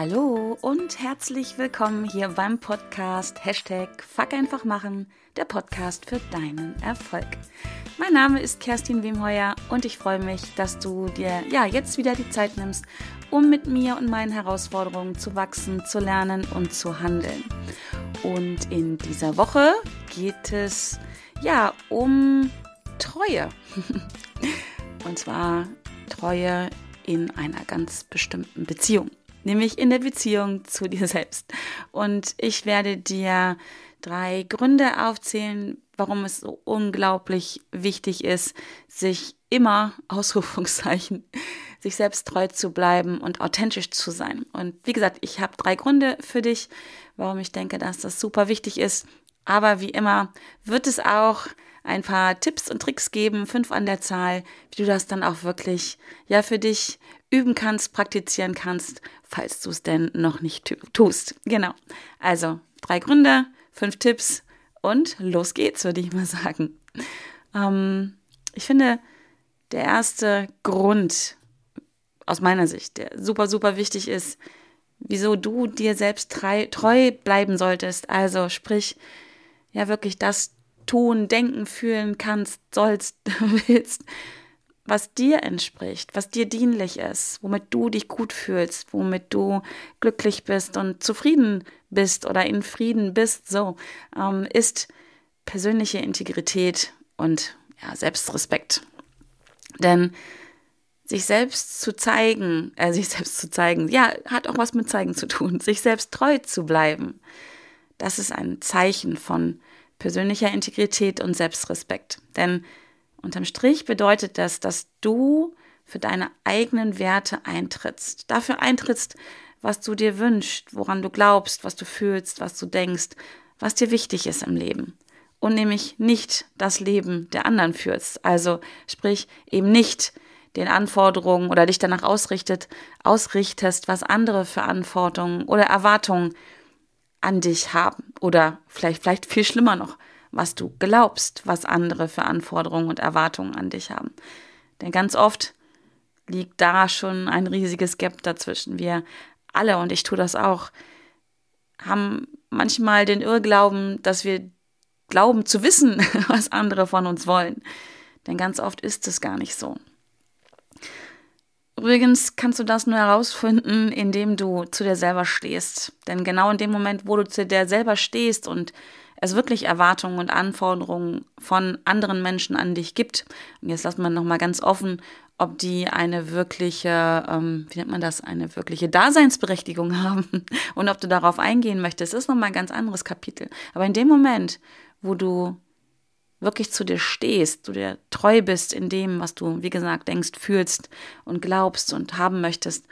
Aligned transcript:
Hallo 0.00 0.56
und 0.62 0.98
herzlich 0.98 1.58
willkommen 1.58 2.08
hier 2.08 2.28
beim 2.28 2.58
Podcast 2.58 3.44
Hashtag 3.44 4.02
Fuck 4.02 4.32
einfach 4.32 4.64
machen, 4.64 5.12
der 5.36 5.44
Podcast 5.44 6.08
für 6.08 6.18
deinen 6.30 6.74
Erfolg. 6.82 7.26
Mein 7.98 8.14
Name 8.14 8.40
ist 8.40 8.60
Kerstin 8.60 9.02
Wemheuer 9.02 9.54
und 9.68 9.84
ich 9.84 9.98
freue 9.98 10.18
mich, 10.18 10.54
dass 10.54 10.78
du 10.78 11.04
dir 11.08 11.42
ja 11.52 11.66
jetzt 11.66 11.98
wieder 11.98 12.14
die 12.14 12.30
Zeit 12.30 12.56
nimmst, 12.56 12.86
um 13.30 13.50
mit 13.50 13.66
mir 13.66 13.98
und 13.98 14.08
meinen 14.08 14.32
Herausforderungen 14.32 15.18
zu 15.18 15.34
wachsen, 15.34 15.84
zu 15.84 15.98
lernen 15.98 16.46
und 16.54 16.72
zu 16.72 17.00
handeln. 17.00 17.44
Und 18.22 18.72
in 18.72 18.96
dieser 18.96 19.36
Woche 19.36 19.74
geht 20.08 20.50
es 20.50 20.98
ja 21.42 21.74
um 21.90 22.50
Treue. 22.98 23.50
und 25.04 25.18
zwar 25.18 25.68
Treue 26.08 26.70
in 27.04 27.30
einer 27.32 27.66
ganz 27.66 28.04
bestimmten 28.04 28.64
Beziehung 28.64 29.10
nämlich 29.44 29.78
in 29.78 29.90
der 29.90 30.00
Beziehung 30.00 30.64
zu 30.64 30.88
dir 30.88 31.06
selbst. 31.06 31.52
Und 31.92 32.34
ich 32.38 32.66
werde 32.66 32.96
dir 32.96 33.56
drei 34.00 34.44
Gründe 34.48 35.06
aufzählen, 35.06 35.78
warum 35.96 36.24
es 36.24 36.40
so 36.40 36.60
unglaublich 36.64 37.60
wichtig 37.72 38.24
ist, 38.24 38.54
sich 38.88 39.36
immer, 39.50 39.92
Ausrufungszeichen, 40.08 41.24
sich 41.80 41.96
selbst 41.96 42.26
treu 42.26 42.46
zu 42.46 42.70
bleiben 42.70 43.18
und 43.18 43.40
authentisch 43.40 43.90
zu 43.90 44.10
sein. 44.10 44.46
Und 44.52 44.74
wie 44.84 44.92
gesagt, 44.92 45.18
ich 45.20 45.40
habe 45.40 45.56
drei 45.56 45.76
Gründe 45.76 46.16
für 46.20 46.42
dich, 46.42 46.68
warum 47.16 47.38
ich 47.38 47.52
denke, 47.52 47.78
dass 47.78 47.98
das 47.98 48.20
super 48.20 48.48
wichtig 48.48 48.78
ist. 48.78 49.06
Aber 49.44 49.80
wie 49.80 49.90
immer 49.90 50.32
wird 50.64 50.86
es 50.86 51.00
auch 51.00 51.46
ein 51.82 52.02
paar 52.02 52.38
Tipps 52.38 52.70
und 52.70 52.80
Tricks 52.80 53.10
geben, 53.10 53.46
fünf 53.46 53.72
an 53.72 53.86
der 53.86 54.00
Zahl, 54.00 54.44
wie 54.70 54.82
du 54.82 54.86
das 54.86 55.06
dann 55.06 55.22
auch 55.22 55.42
wirklich 55.42 55.98
ja 56.26 56.42
für 56.42 56.58
dich 56.58 56.98
üben 57.30 57.54
kannst, 57.54 57.92
praktizieren 57.92 58.54
kannst, 58.54 59.02
falls 59.22 59.60
du 59.60 59.70
es 59.70 59.82
denn 59.82 60.10
noch 60.14 60.40
nicht 60.40 60.76
tust. 60.92 61.34
Genau. 61.44 61.72
Also 62.18 62.60
drei 62.80 62.98
Gründe, 62.98 63.46
fünf 63.72 63.96
Tipps 63.96 64.42
und 64.80 65.16
los 65.18 65.54
geht's, 65.54 65.84
würde 65.84 66.00
ich 66.00 66.12
mal 66.12 66.26
sagen. 66.26 66.78
Ähm, 67.54 68.18
ich 68.54 68.64
finde, 68.64 68.98
der 69.70 69.84
erste 69.84 70.48
Grund 70.62 71.36
aus 72.26 72.40
meiner 72.40 72.66
Sicht, 72.66 72.98
der 72.98 73.12
super, 73.16 73.46
super 73.46 73.76
wichtig 73.76 74.08
ist, 74.08 74.38
wieso 74.98 75.36
du 75.36 75.66
dir 75.66 75.94
selbst 75.94 76.30
treu 76.32 77.10
bleiben 77.12 77.56
solltest. 77.56 78.10
Also 78.10 78.48
sprich, 78.48 78.96
ja 79.72 79.88
wirklich 79.88 80.18
das 80.18 80.52
tun, 80.86 81.28
denken, 81.28 81.66
fühlen 81.66 82.18
kannst, 82.18 82.60
sollst, 82.74 83.16
willst, 83.66 84.04
was 84.90 85.14
dir 85.14 85.42
entspricht, 85.44 86.14
was 86.14 86.28
dir 86.28 86.46
dienlich 86.46 86.98
ist, 86.98 87.42
womit 87.42 87.64
du 87.70 87.88
dich 87.88 88.08
gut 88.08 88.32
fühlst, 88.32 88.92
womit 88.92 89.32
du 89.32 89.62
glücklich 90.00 90.44
bist 90.44 90.76
und 90.76 91.02
zufrieden 91.02 91.64
bist 91.88 92.26
oder 92.26 92.44
in 92.44 92.62
Frieden 92.62 93.14
bist, 93.14 93.48
so, 93.48 93.76
ähm, 94.16 94.46
ist 94.52 94.88
persönliche 95.46 95.98
Integrität 95.98 96.92
und 97.16 97.56
ja, 97.82 97.94
Selbstrespekt. 97.94 98.82
Denn 99.78 100.12
sich 101.04 101.24
selbst 101.24 101.80
zu 101.80 101.94
zeigen, 101.94 102.72
äh, 102.76 102.92
sich 102.92 103.08
selbst 103.08 103.38
zu 103.38 103.50
zeigen, 103.50 103.88
ja, 103.88 104.12
hat 104.26 104.46
auch 104.46 104.58
was 104.58 104.74
mit 104.74 104.90
zeigen 104.90 105.14
zu 105.14 105.26
tun, 105.26 105.60
sich 105.60 105.80
selbst 105.80 106.12
treu 106.12 106.38
zu 106.38 106.66
bleiben. 106.66 107.20
Das 107.98 108.18
ist 108.18 108.32
ein 108.32 108.60
Zeichen 108.60 109.16
von 109.16 109.60
persönlicher 109.98 110.50
Integrität 110.52 111.20
und 111.20 111.36
Selbstrespekt. 111.36 112.20
Denn 112.36 112.64
unterm 113.22 113.44
Strich 113.44 113.84
bedeutet 113.84 114.38
das, 114.38 114.60
dass 114.60 114.88
du 115.00 115.54
für 115.84 115.98
deine 115.98 116.30
eigenen 116.44 116.98
Werte 116.98 117.40
eintrittst. 117.44 118.30
Dafür 118.30 118.60
eintrittst, 118.60 119.16
was 119.60 119.80
du 119.80 119.94
dir 119.94 120.18
wünschst, 120.18 120.74
woran 120.74 121.02
du 121.02 121.10
glaubst, 121.10 121.64
was 121.64 121.76
du 121.76 121.84
fühlst, 121.84 122.40
was 122.40 122.58
du 122.58 122.66
denkst, 122.66 123.10
was 123.58 123.74
dir 123.74 123.90
wichtig 123.90 124.26
ist 124.26 124.42
im 124.42 124.56
Leben. 124.56 124.96
Und 125.38 125.54
nämlich 125.54 125.98
nicht 125.98 126.46
das 126.56 126.80
Leben 126.80 127.28
der 127.30 127.46
anderen 127.46 127.74
führst. 127.74 128.24
Also 128.24 128.60
sprich 128.86 129.26
eben 129.50 129.70
nicht 129.72 130.12
den 130.56 130.68
Anforderungen 130.68 131.50
oder 131.50 131.66
dich 131.66 131.78
danach 131.78 132.02
ausrichtet, 132.02 132.68
ausrichtest, 133.04 133.88
was 133.88 134.02
andere 134.02 134.44
für 134.44 134.62
Anforderungen 134.62 135.44
oder 135.44 135.64
Erwartungen 135.64 136.34
an 137.20 137.40
dich 137.40 137.72
haben. 137.72 138.12
Oder 138.20 138.58
vielleicht, 138.66 139.02
vielleicht 139.02 139.26
viel 139.26 139.44
schlimmer 139.44 139.76
noch, 139.76 139.96
was 140.32 140.54
du 140.54 140.74
glaubst, 140.78 141.42
was 141.46 141.64
andere 141.64 142.08
für 142.08 142.22
Anforderungen 142.22 142.88
und 142.88 142.98
Erwartungen 142.98 143.54
an 143.54 143.70
dich 143.70 143.90
haben. 143.90 144.12
Denn 144.80 144.90
ganz 144.90 145.16
oft 145.16 145.54
liegt 146.28 146.60
da 146.60 146.88
schon 146.88 147.28
ein 147.28 147.46
riesiges 147.46 147.98
Gap 147.98 148.22
dazwischen. 148.22 148.78
Wir 148.78 149.04
alle, 149.52 149.78
und 149.78 149.92
ich 149.92 150.02
tue 150.02 150.16
das 150.16 150.36
auch, 150.36 150.70
haben 151.82 152.28
manchmal 152.50 153.04
den 153.04 153.20
Irrglauben, 153.20 154.00
dass 154.02 154.24
wir 154.24 154.50
glauben 155.08 155.44
zu 155.44 155.62
wissen, 155.62 155.98
was 156.28 156.52
andere 156.52 156.86
von 156.86 157.06
uns 157.06 157.26
wollen. 157.26 157.62
Denn 158.26 158.36
ganz 158.36 158.60
oft 158.60 158.80
ist 158.80 159.08
es 159.08 159.20
gar 159.20 159.38
nicht 159.38 159.54
so. 159.54 159.76
Übrigens 161.76 162.36
kannst 162.36 162.58
du 162.58 162.64
das 162.64 162.86
nur 162.86 162.98
herausfinden, 162.98 163.90
indem 163.90 164.36
du 164.36 164.64
zu 164.64 164.84
dir 164.84 164.96
selber 164.96 165.24
stehst. 165.24 165.94
Denn 166.06 166.24
genau 166.24 166.50
in 166.50 166.58
dem 166.58 166.70
Moment, 166.70 167.06
wo 167.06 167.16
du 167.16 167.26
zu 167.26 167.46
dir 167.46 167.66
selber 167.66 167.96
stehst 167.96 168.46
und 168.46 168.74
es 169.20 169.34
wirklich 169.34 169.64
Erwartungen 169.64 170.18
und 170.18 170.30
Anforderungen 170.30 171.24
von 171.38 171.78
anderen 171.84 172.22
Menschen 172.22 172.56
an 172.56 172.74
dich 172.74 172.94
gibt, 172.94 173.24
und 173.60 173.68
jetzt 173.68 173.84
lassen 173.84 174.02
wir 174.02 174.10
nochmal 174.10 174.38
ganz 174.38 174.62
offen, 174.62 175.02
ob 175.38 175.56
die 175.58 175.88
eine 175.88 176.30
wirkliche, 176.32 177.24
ähm, 177.28 177.66
wie 177.70 177.78
nennt 177.78 177.90
man 177.90 178.00
das, 178.00 178.20
eine 178.20 178.54
wirkliche 178.56 178.88
Daseinsberechtigung 178.88 180.02
haben 180.02 180.44
und 180.74 180.88
ob 180.88 181.00
du 181.00 181.08
darauf 181.08 181.38
eingehen 181.38 181.80
möchtest, 181.80 182.14
ist 182.14 182.28
nochmal 182.28 182.48
ein 182.48 182.54
ganz 182.54 182.70
anderes 182.70 183.04
Kapitel. 183.04 183.48
Aber 183.72 183.86
in 183.86 183.94
dem 183.94 184.08
Moment, 184.08 184.60
wo 185.00 185.14
du 185.14 185.56
wirklich 186.40 186.72
zu 186.72 186.84
dir 186.84 186.98
stehst, 186.98 187.68
du 187.68 187.72
dir 187.72 187.98
treu 188.10 188.42
bist 188.42 188.72
in 188.72 188.88
dem, 188.88 189.20
was 189.20 189.34
du, 189.34 189.62
wie 189.62 189.70
gesagt, 189.70 190.08
denkst, 190.08 190.32
fühlst 190.38 190.88
und 191.24 191.42
glaubst 191.42 191.92
und 191.92 192.16
haben 192.18 192.40
möchtest, 192.40 192.86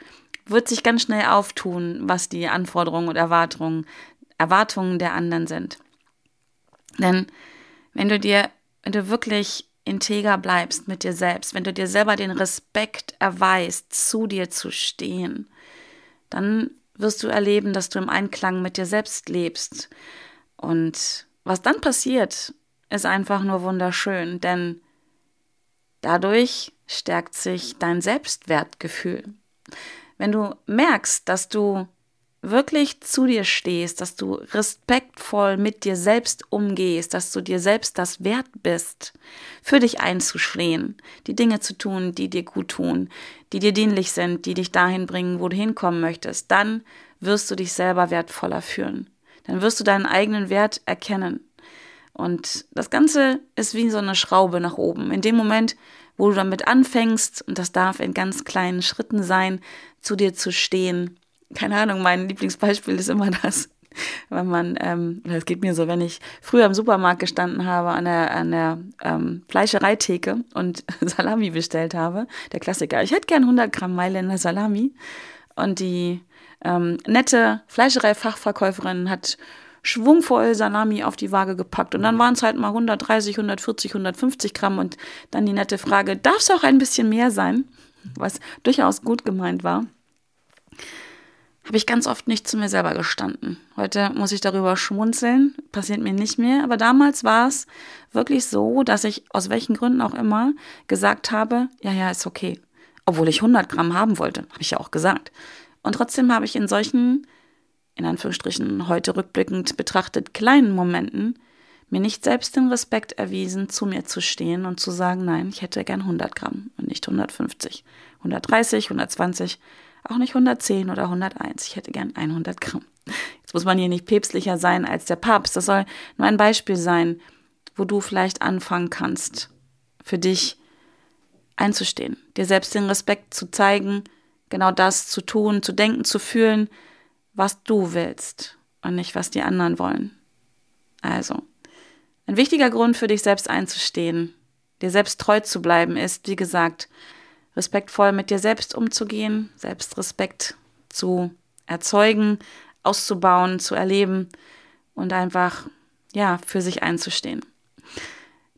wird 0.45 0.67
sich 0.67 0.83
ganz 0.83 1.03
schnell 1.03 1.25
auftun, 1.25 2.01
was 2.03 2.29
die 2.29 2.47
Anforderungen 2.47 3.09
und 3.09 3.15
Erwartungen, 3.15 3.85
Erwartungen 4.37 4.99
der 4.99 5.13
anderen 5.13 5.47
sind. 5.47 5.77
Denn 6.99 7.27
wenn 7.93 8.09
du 8.09 8.19
dir, 8.19 8.49
wenn 8.83 8.91
du 8.91 9.09
wirklich 9.09 9.69
integer 9.85 10.37
bleibst 10.37 10.87
mit 10.87 11.03
dir 11.03 11.13
selbst, 11.13 11.53
wenn 11.53 11.63
du 11.63 11.73
dir 11.73 11.87
selber 11.87 12.15
den 12.15 12.31
Respekt 12.31 13.15
erweist, 13.19 13.93
zu 13.93 14.27
dir 14.27 14.49
zu 14.49 14.71
stehen, 14.71 15.49
dann 16.29 16.71
wirst 16.93 17.23
du 17.23 17.27
erleben, 17.27 17.73
dass 17.73 17.89
du 17.89 17.97
im 17.97 18.09
Einklang 18.09 18.61
mit 18.61 18.77
dir 18.77 18.85
selbst 18.85 19.29
lebst. 19.29 19.89
Und 20.57 21.27
was 21.43 21.61
dann 21.61 21.81
passiert, 21.81 22.53
ist 22.89 23.05
einfach 23.05 23.41
nur 23.43 23.63
wunderschön, 23.63 24.41
denn 24.41 24.81
dadurch 26.01 26.73
stärkt 26.85 27.33
sich 27.35 27.77
dein 27.77 28.01
Selbstwertgefühl. 28.01 29.23
Wenn 30.17 30.31
du 30.31 30.55
merkst, 30.65 31.27
dass 31.29 31.47
du 31.49 31.87
wirklich 32.41 33.01
zu 33.01 33.25
dir 33.25 33.43
stehst, 33.43 34.01
dass 34.01 34.15
du 34.15 34.35
respektvoll 34.35 35.57
mit 35.57 35.83
dir 35.83 35.95
selbst 35.95 36.43
umgehst, 36.49 37.13
dass 37.13 37.31
du 37.31 37.41
dir 37.41 37.59
selbst 37.59 37.97
das 37.97 38.23
wert 38.23 38.47
bist, 38.63 39.13
für 39.61 39.79
dich 39.79 39.99
einzustehen, 39.99 40.97
die 41.27 41.35
Dinge 41.35 41.59
zu 41.59 41.77
tun, 41.77 42.13
die 42.13 42.29
dir 42.29 42.43
gut 42.43 42.69
tun, 42.69 43.09
die 43.51 43.59
dir 43.59 43.73
dienlich 43.73 44.11
sind, 44.11 44.45
die 44.45 44.53
dich 44.53 44.71
dahin 44.71 45.05
bringen, 45.05 45.39
wo 45.39 45.49
du 45.49 45.55
hinkommen 45.55 45.99
möchtest, 45.99 46.49
dann 46.51 46.83
wirst 47.19 47.51
du 47.51 47.55
dich 47.55 47.73
selber 47.73 48.09
wertvoller 48.09 48.61
fühlen. 48.61 49.09
Dann 49.45 49.61
wirst 49.61 49.79
du 49.79 49.83
deinen 49.83 50.05
eigenen 50.05 50.49
Wert 50.49 50.81
erkennen. 50.85 51.41
Und 52.13 52.65
das 52.71 52.89
Ganze 52.89 53.39
ist 53.55 53.73
wie 53.73 53.89
so 53.89 53.97
eine 53.97 54.15
Schraube 54.15 54.59
nach 54.59 54.77
oben. 54.77 55.11
In 55.11 55.21
dem 55.21 55.35
Moment, 55.35 55.75
wo 56.17 56.29
du 56.29 56.35
damit 56.35 56.67
anfängst, 56.67 57.41
und 57.47 57.57
das 57.57 57.71
darf 57.71 57.99
in 57.99 58.13
ganz 58.13 58.43
kleinen 58.43 58.81
Schritten 58.81 59.23
sein, 59.23 59.61
zu 60.01 60.15
dir 60.15 60.33
zu 60.33 60.51
stehen. 60.51 61.17
Keine 61.55 61.77
Ahnung, 61.77 62.01
mein 62.01 62.27
Lieblingsbeispiel 62.27 62.95
ist 62.95 63.09
immer 63.09 63.31
das, 63.31 63.69
wenn 64.29 64.47
man, 64.47 64.77
ähm, 64.79 65.21
das 65.25 65.45
geht 65.45 65.61
mir 65.61 65.73
so, 65.73 65.87
wenn 65.87 66.01
ich 66.01 66.19
früher 66.41 66.65
im 66.65 66.73
Supermarkt 66.73 67.19
gestanden 67.19 67.65
habe 67.65 67.89
an 67.89 68.05
der, 68.05 68.31
an 68.35 68.51
der 68.51 68.77
ähm, 69.01 69.43
Fleischereitheke 69.49 70.43
und 70.53 70.83
Salami 71.01 71.49
bestellt 71.49 71.93
habe, 71.93 72.27
der 72.51 72.59
Klassiker. 72.59 73.01
Ich 73.03 73.11
hätte 73.11 73.27
gern 73.27 73.43
100 73.43 73.71
Gramm 73.71 73.95
Mailänder 73.95 74.37
Salami 74.37 74.93
und 75.55 75.79
die 75.79 76.21
ähm, 76.63 76.97
nette 77.07 77.61
Fleischereifachverkäuferin 77.67 79.09
hat 79.09 79.37
schwungvoll 79.81 80.55
Salami 80.55 81.03
auf 81.03 81.15
die 81.15 81.31
Waage 81.31 81.55
gepackt. 81.55 81.95
Und 81.95 82.03
dann 82.03 82.19
waren 82.19 82.33
es 82.33 82.43
halt 82.43 82.57
mal 82.57 82.67
130, 82.67 83.37
140, 83.37 83.91
150 83.91 84.53
Gramm. 84.53 84.77
Und 84.77 84.97
dann 85.31 85.45
die 85.45 85.53
nette 85.53 85.77
Frage, 85.77 86.17
darf 86.17 86.39
es 86.39 86.51
auch 86.51 86.63
ein 86.63 86.77
bisschen 86.77 87.09
mehr 87.09 87.31
sein? 87.31 87.65
Was 88.15 88.39
durchaus 88.63 89.01
gut 89.01 89.25
gemeint 89.25 89.63
war. 89.63 89.85
Habe 91.69 91.77
ich 91.77 91.85
ganz 91.85 92.07
oft 92.07 92.27
nicht 92.27 92.47
zu 92.47 92.57
mir 92.57 92.67
selber 92.67 92.95
gestanden. 92.95 93.57
Heute 93.77 94.09
muss 94.15 94.31
ich 94.31 94.41
darüber 94.41 94.75
schmunzeln, 94.75 95.53
passiert 95.71 95.99
mir 95.99 96.13
nicht 96.13 96.39
mehr. 96.39 96.63
Aber 96.63 96.77
damals 96.77 97.23
war 97.23 97.47
es 97.47 97.67
wirklich 98.11 98.47
so, 98.47 98.81
dass 98.81 99.03
ich 99.03 99.23
aus 99.29 99.51
welchen 99.51 99.75
Gründen 99.75 100.01
auch 100.01 100.15
immer 100.15 100.53
gesagt 100.87 101.29
habe, 101.29 101.67
ja, 101.83 101.91
ja, 101.91 102.09
ist 102.09 102.25
okay. 102.25 102.59
Obwohl 103.05 103.27
ich 103.27 103.43
100 103.43 103.69
Gramm 103.69 103.93
haben 103.93 104.17
wollte, 104.17 104.47
habe 104.49 104.61
ich 104.61 104.71
ja 104.71 104.79
auch 104.79 104.89
gesagt. 104.89 105.31
Und 105.83 105.93
trotzdem 105.93 106.33
habe 106.33 106.43
ich 106.43 106.55
in 106.55 106.67
solchen, 106.67 107.27
in 107.93 108.05
Anführungsstrichen 108.05 108.87
heute 108.87 109.15
rückblickend 109.15 109.77
betrachtet, 109.77 110.33
kleinen 110.33 110.73
Momenten 110.73 111.37
mir 111.91 111.99
nicht 111.99 112.23
selbst 112.23 112.55
den 112.55 112.69
Respekt 112.69 113.11
erwiesen, 113.11 113.69
zu 113.69 113.85
mir 113.85 114.05
zu 114.05 114.21
stehen 114.21 114.65
und 114.65 114.79
zu 114.79 114.89
sagen, 114.89 115.23
nein, 115.23 115.49
ich 115.49 115.61
hätte 115.61 115.83
gern 115.83 116.01
100 116.01 116.35
Gramm 116.35 116.71
und 116.77 116.87
nicht 116.87 117.07
150, 117.07 117.83
130, 118.21 118.85
120, 118.85 119.59
auch 120.09 120.17
nicht 120.17 120.31
110 120.31 120.89
oder 120.89 121.03
101. 121.03 121.67
Ich 121.67 121.75
hätte 121.75 121.91
gern 121.91 122.15
100 122.15 122.59
Gramm. 122.59 122.85
Jetzt 123.41 123.53
muss 123.53 123.65
man 123.65 123.77
hier 123.77 123.89
nicht 123.89 124.05
päpstlicher 124.05 124.57
sein 124.57 124.85
als 124.85 125.05
der 125.05 125.15
Papst. 125.15 125.55
Das 125.55 125.65
soll 125.65 125.85
nur 126.17 126.27
ein 126.27 126.37
Beispiel 126.37 126.75
sein, 126.75 127.19
wo 127.75 127.85
du 127.85 128.01
vielleicht 128.01 128.41
anfangen 128.41 128.89
kannst, 128.89 129.49
für 130.03 130.19
dich 130.19 130.57
einzustehen, 131.55 132.17
dir 132.37 132.45
selbst 132.45 132.75
den 132.75 132.85
Respekt 132.85 133.33
zu 133.33 133.51
zeigen, 133.51 134.03
genau 134.49 134.71
das 134.71 135.07
zu 135.07 135.21
tun, 135.21 135.61
zu 135.61 135.71
denken, 135.71 136.03
zu 136.03 136.19
fühlen, 136.19 136.69
was 137.33 137.63
du 137.63 137.93
willst 137.93 138.57
und 138.81 138.95
nicht, 138.95 139.15
was 139.15 139.29
die 139.29 139.41
anderen 139.41 139.79
wollen. 139.79 140.11
Also, 141.01 141.41
ein 142.25 142.37
wichtiger 142.37 142.69
Grund 142.69 142.97
für 142.97 143.07
dich 143.07 143.21
selbst 143.21 143.49
einzustehen, 143.49 144.33
dir 144.81 144.91
selbst 144.91 145.19
treu 145.19 145.39
zu 145.39 145.61
bleiben, 145.61 145.97
ist, 145.97 146.27
wie 146.27 146.35
gesagt, 146.35 146.89
respektvoll 147.55 148.11
mit 148.11 148.29
dir 148.29 148.39
selbst 148.39 148.75
umzugehen, 148.75 149.49
Selbstrespekt 149.55 150.55
zu 150.89 151.31
erzeugen, 151.65 152.39
auszubauen, 152.83 153.59
zu 153.59 153.75
erleben 153.75 154.29
und 154.95 155.13
einfach, 155.13 155.67
ja, 156.13 156.39
für 156.45 156.61
sich 156.61 156.83
einzustehen. 156.83 157.45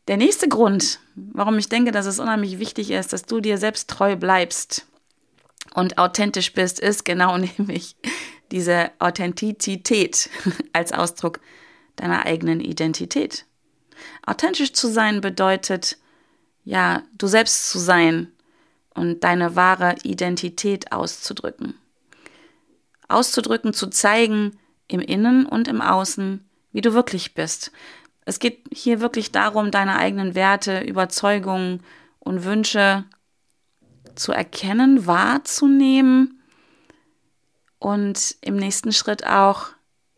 Der 0.08 0.16
nächste 0.16 0.48
Grund, 0.48 1.00
warum 1.14 1.58
ich 1.58 1.68
denke, 1.68 1.92
dass 1.92 2.06
es 2.06 2.18
unheimlich 2.18 2.58
wichtig 2.58 2.90
ist, 2.90 3.12
dass 3.12 3.24
du 3.24 3.40
dir 3.40 3.58
selbst 3.58 3.88
treu 3.88 4.16
bleibst 4.16 4.86
und 5.74 5.98
authentisch 5.98 6.52
bist, 6.52 6.80
ist 6.80 7.04
genau 7.04 7.36
nämlich 7.58 7.96
diese 8.50 8.90
Authentizität 8.98 10.28
als 10.72 10.92
Ausdruck 10.92 11.40
deiner 11.96 12.26
eigenen 12.26 12.60
Identität. 12.60 13.46
Authentisch 14.26 14.72
zu 14.72 14.88
sein 14.88 15.20
bedeutet, 15.20 15.98
ja, 16.64 17.02
du 17.16 17.26
selbst 17.26 17.70
zu 17.70 17.78
sein 17.78 18.32
und 18.94 19.24
deine 19.24 19.56
wahre 19.56 19.96
Identität 20.02 20.92
auszudrücken. 20.92 21.74
Auszudrücken, 23.08 23.72
zu 23.72 23.88
zeigen, 23.88 24.58
im 24.88 25.00
Innen 25.00 25.46
und 25.46 25.68
im 25.68 25.80
Außen, 25.80 26.44
wie 26.72 26.80
du 26.80 26.92
wirklich 26.92 27.34
bist. 27.34 27.72
Es 28.24 28.38
geht 28.38 28.64
hier 28.72 29.00
wirklich 29.00 29.32
darum, 29.32 29.70
deine 29.70 29.96
eigenen 29.96 30.34
Werte, 30.34 30.80
Überzeugungen 30.80 31.82
und 32.20 32.44
Wünsche 32.44 33.04
zu 34.14 34.32
erkennen, 34.32 35.06
wahrzunehmen 35.06 36.40
und 37.78 38.36
im 38.42 38.56
nächsten 38.56 38.92
Schritt 38.92 39.26
auch 39.26 39.68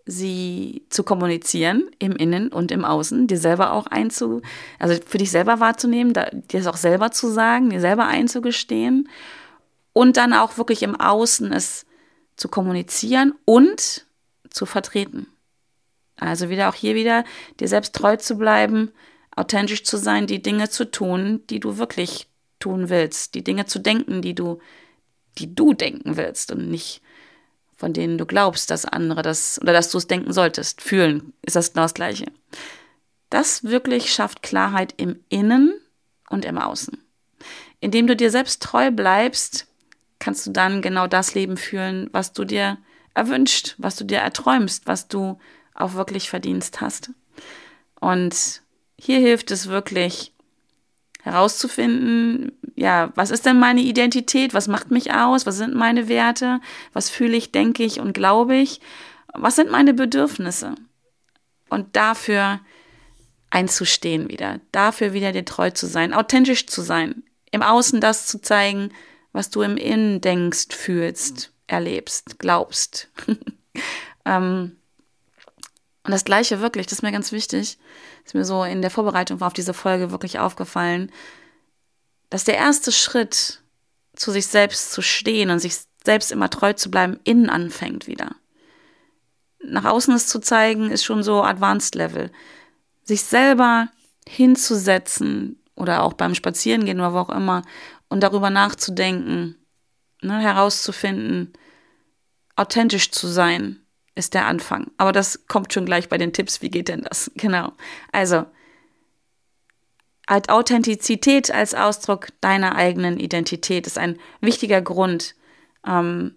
sie 0.07 0.85
zu 0.91 1.03
kommunizieren, 1.03 1.91
im 1.99 2.13
Innen 2.13 2.49
und 2.49 2.71
im 2.71 2.85
Außen, 2.85 3.27
dir 3.27 3.39
selber 3.39 3.73
auch 3.73 3.87
einzu, 3.87 4.43
also 4.79 5.01
für 5.07 5.19
dich 5.19 5.31
selber 5.31 5.61
wahrzunehmen, 5.61 6.13
dir 6.13 6.61
es 6.61 6.67
auch 6.67 6.77
selber 6.77 7.11
zu 7.11 7.29
sagen, 7.29 7.71
dir 7.71 7.81
selber 7.81 8.07
einzugestehen 8.07 9.09
und 9.93 10.17
dann 10.17 10.35
auch 10.35 10.59
wirklich 10.59 10.83
im 10.83 10.99
Außen 10.99 11.53
es 11.53 11.87
zu 12.37 12.49
kommunizieren 12.49 13.33
und 13.47 14.05
zu 14.51 14.67
vertreten. 14.67 15.27
Also 16.17 16.49
wieder 16.49 16.69
auch 16.69 16.75
hier 16.75 16.95
wieder 16.95 17.25
dir 17.61 17.69
selbst 17.69 17.95
treu 17.95 18.17
zu 18.17 18.37
bleiben, 18.37 18.93
authentisch 19.35 19.85
zu 19.85 19.97
sein, 19.97 20.27
die 20.27 20.43
Dinge 20.43 20.69
zu 20.69 20.91
tun, 20.91 21.43
die 21.51 21.61
du 21.61 21.79
wirklich 21.79 22.29
tun 22.61 22.89
willst, 22.89 23.35
die 23.35 23.43
Dinge 23.43 23.67
zu 23.67 23.79
denken, 23.79 24.23
die 24.23 24.35
du, 24.35 24.61
die 25.39 25.55
du 25.55 25.73
denken 25.73 26.17
willst 26.17 26.53
und 26.53 26.71
nicht 26.71 27.03
von 27.85 27.93
denen 27.93 28.17
du 28.17 28.25
glaubst, 28.25 28.71
dass 28.71 28.87
andere 28.87 29.21
das 29.21 29.61
oder 29.61 29.75
dass 29.75 29.91
du 29.91 29.99
es 29.99 30.07
denken 30.07 30.33
solltest. 30.33 30.81
Fühlen 30.81 31.35
ist 31.43 31.55
das 31.55 31.75
genau 31.75 31.85
das 31.85 31.93
Gleiche. 31.93 32.25
Das 33.29 33.63
wirklich 33.63 34.11
schafft 34.11 34.43
Klarheit 34.43 34.95
im 34.97 35.21
Innen 35.29 35.75
und 36.31 36.47
im 36.47 36.57
Außen. 36.57 36.97
Indem 37.81 38.07
du 38.07 38.17
dir 38.17 38.31
selbst 38.31 38.63
treu 38.63 38.91
bleibst, 38.91 39.67
kannst 40.19 40.47
du 40.47 40.51
dann 40.51 40.81
genau 40.81 41.07
das 41.07 41.35
Leben 41.35 41.59
fühlen, 41.59 42.09
was 42.11 42.33
du 42.33 42.47
dir 42.47 42.79
erwünscht, 43.13 43.75
was 43.77 43.97
du 43.97 44.05
dir 44.05 44.21
erträumst, 44.21 44.87
was 44.87 45.09
du 45.09 45.39
auch 45.75 45.93
wirklich 45.93 46.31
verdienst 46.31 46.81
hast. 46.81 47.11
Und 48.01 48.63
hier 48.99 49.19
hilft 49.19 49.51
es 49.51 49.67
wirklich 49.67 50.33
herauszufinden, 51.25 52.53
ja, 52.77 53.11
was 53.15 53.31
ist 53.31 53.47
denn 53.47 53.59
meine 53.59 53.81
Identität? 53.81 54.53
Was 54.53 54.69
macht 54.69 54.91
mich 54.91 55.13
aus? 55.13 55.47
Was 55.47 55.57
sind 55.57 55.75
meine 55.75 56.07
Werte? 56.07 56.61
Was 56.93 57.09
fühle 57.09 57.37
ich, 57.37 57.51
denke 57.51 57.83
ich 57.83 57.99
und 57.99 58.13
glaube 58.13 58.57
ich? 58.57 58.81
Was 59.33 59.57
sind 59.57 59.71
meine 59.71 59.95
Bedürfnisse? 59.95 60.75
Und 61.71 61.97
dafür 61.97 62.61
einzustehen 63.49 64.29
wieder, 64.29 64.61
dafür 64.71 65.15
wieder 65.15 65.33
dir 65.33 65.47
treu 65.47 65.71
zu 65.71 65.87
sein, 65.87 66.13
authentisch 66.13 66.67
zu 66.67 66.83
sein, 66.83 67.23
im 67.51 67.63
Außen 67.63 68.01
das 68.01 68.27
zu 68.27 68.43
zeigen, 68.43 68.91
was 69.33 69.49
du 69.49 69.63
im 69.63 69.79
Innen 69.79 70.21
denkst, 70.21 70.75
fühlst, 70.77 71.53
erlebst, 71.67 72.39
glaubst. 72.39 73.09
ähm, 74.27 74.77
und 76.05 76.11
das 76.11 76.25
Gleiche 76.25 76.61
wirklich, 76.61 76.87
das 76.87 76.99
ist 76.99 77.03
mir 77.03 77.13
ganz 77.13 77.33
wichtig, 77.33 77.79
ist 78.25 78.35
mir 78.35 78.45
so 78.45 78.63
in 78.63 78.83
der 78.83 78.91
Vorbereitung 78.91 79.41
auf 79.41 79.55
diese 79.55 79.73
Folge 79.73 80.11
wirklich 80.11 80.39
aufgefallen, 80.39 81.11
dass 82.29 82.45
der 82.45 82.57
erste 82.57 82.93
Schritt 82.93 83.63
zu 84.15 84.31
sich 84.31 84.47
selbst 84.47 84.93
zu 84.93 85.01
stehen 85.01 85.51
und 85.51 85.61
sich 85.61 85.77
selbst 86.05 86.31
immer 86.31 86.51
treu 86.51 86.75
zu 86.75 86.91
bleiben, 86.91 87.19
innen 87.25 87.49
anfängt 87.49 88.07
wieder. 88.07 88.37
Nach 89.63 89.87
außen 89.87 90.15
es 90.15 90.27
zu 90.27 90.41
zeigen, 90.41 90.91
ist 90.91 91.05
schon 91.05 91.23
so 91.23 91.43
Advanced 91.43 91.95
Level. 91.95 92.31
Sich 93.03 93.23
selber 93.23 93.89
hinzusetzen 94.29 95.59
oder 95.75 96.03
auch 96.03 96.13
beim 96.13 96.35
Spazierengehen 96.35 97.01
oder 97.01 97.15
wo 97.15 97.19
auch 97.19 97.31
immer 97.31 97.63
und 98.09 98.21
darüber 98.21 98.51
nachzudenken, 98.51 99.57
ne, 100.21 100.39
herauszufinden, 100.39 101.55
authentisch 102.57 103.11
zu 103.11 103.27
sein, 103.27 103.84
ist 104.15 104.35
der 104.35 104.47
Anfang. 104.47 104.91
Aber 104.97 105.13
das 105.13 105.47
kommt 105.47 105.73
schon 105.73 105.87
gleich 105.87 106.09
bei 106.09 106.19
den 106.19 106.33
Tipps. 106.33 106.63
Wie 106.63 106.71
geht 106.71 106.89
denn 106.89 107.03
das? 107.03 107.31
Genau. 107.37 107.73
Also, 108.13 108.47
Authentizität 110.27 111.51
als 111.51 111.75
Ausdruck 111.75 112.29
deiner 112.41 112.77
eigenen 112.77 113.19
Identität 113.21 113.87
ist 113.87 113.99
ein 113.99 114.19
wichtiger 114.41 114.81
Grund, 114.81 115.35
ähm, 115.87 116.35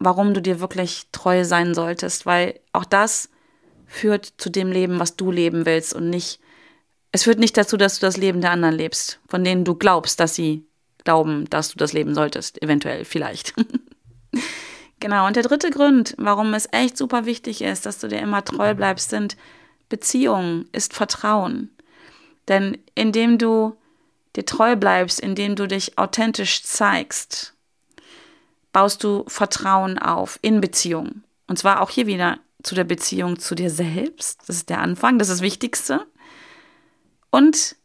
warum 0.00 0.34
du 0.34 0.42
dir 0.42 0.58
wirklich 0.58 1.06
treu 1.12 1.44
sein 1.44 1.74
solltest, 1.74 2.26
weil 2.26 2.58
auch 2.72 2.84
das 2.84 3.28
führt 3.86 4.34
zu 4.38 4.50
dem 4.50 4.72
Leben, 4.72 4.98
was 4.98 5.14
du 5.14 5.30
leben 5.30 5.66
willst 5.66 5.94
und 5.94 6.10
nicht, 6.10 6.40
es 7.12 7.24
führt 7.24 7.38
nicht 7.38 7.56
dazu, 7.56 7.76
dass 7.76 8.00
du 8.00 8.06
das 8.06 8.16
Leben 8.16 8.40
der 8.40 8.50
anderen 8.50 8.74
lebst, 8.74 9.20
von 9.28 9.44
denen 9.44 9.64
du 9.64 9.76
glaubst, 9.76 10.18
dass 10.18 10.34
sie 10.34 10.64
glauben, 11.04 11.48
dass 11.50 11.70
du 11.70 11.76
das 11.76 11.92
leben 11.92 12.14
solltest, 12.14 12.60
eventuell, 12.62 13.04
vielleicht. 13.04 13.54
Genau, 15.00 15.26
und 15.26 15.34
der 15.34 15.42
dritte 15.42 15.70
Grund, 15.70 16.14
warum 16.18 16.52
es 16.52 16.68
echt 16.72 16.96
super 16.96 17.24
wichtig 17.24 17.62
ist, 17.62 17.86
dass 17.86 17.98
du 17.98 18.08
dir 18.08 18.20
immer 18.20 18.44
treu 18.44 18.74
bleibst, 18.74 19.10
sind 19.10 19.36
Beziehungen, 19.88 20.68
ist 20.72 20.92
Vertrauen. 20.92 21.70
Denn 22.48 22.78
indem 22.94 23.38
du 23.38 23.76
dir 24.36 24.44
treu 24.44 24.76
bleibst, 24.76 25.18
indem 25.18 25.56
du 25.56 25.66
dich 25.66 25.98
authentisch 25.98 26.62
zeigst, 26.62 27.54
baust 28.72 29.02
du 29.02 29.24
Vertrauen 29.26 29.98
auf 29.98 30.38
in 30.42 30.60
Beziehungen. 30.60 31.24
Und 31.46 31.58
zwar 31.58 31.80
auch 31.80 31.90
hier 31.90 32.06
wieder 32.06 32.38
zu 32.62 32.74
der 32.74 32.84
Beziehung 32.84 33.38
zu 33.38 33.54
dir 33.54 33.70
selbst. 33.70 34.40
Das 34.46 34.56
ist 34.56 34.68
der 34.68 34.80
Anfang, 34.80 35.18
das 35.18 35.28
ist 35.28 35.38
das 35.38 35.42
Wichtigste. 35.42 36.06
Und 37.30 37.76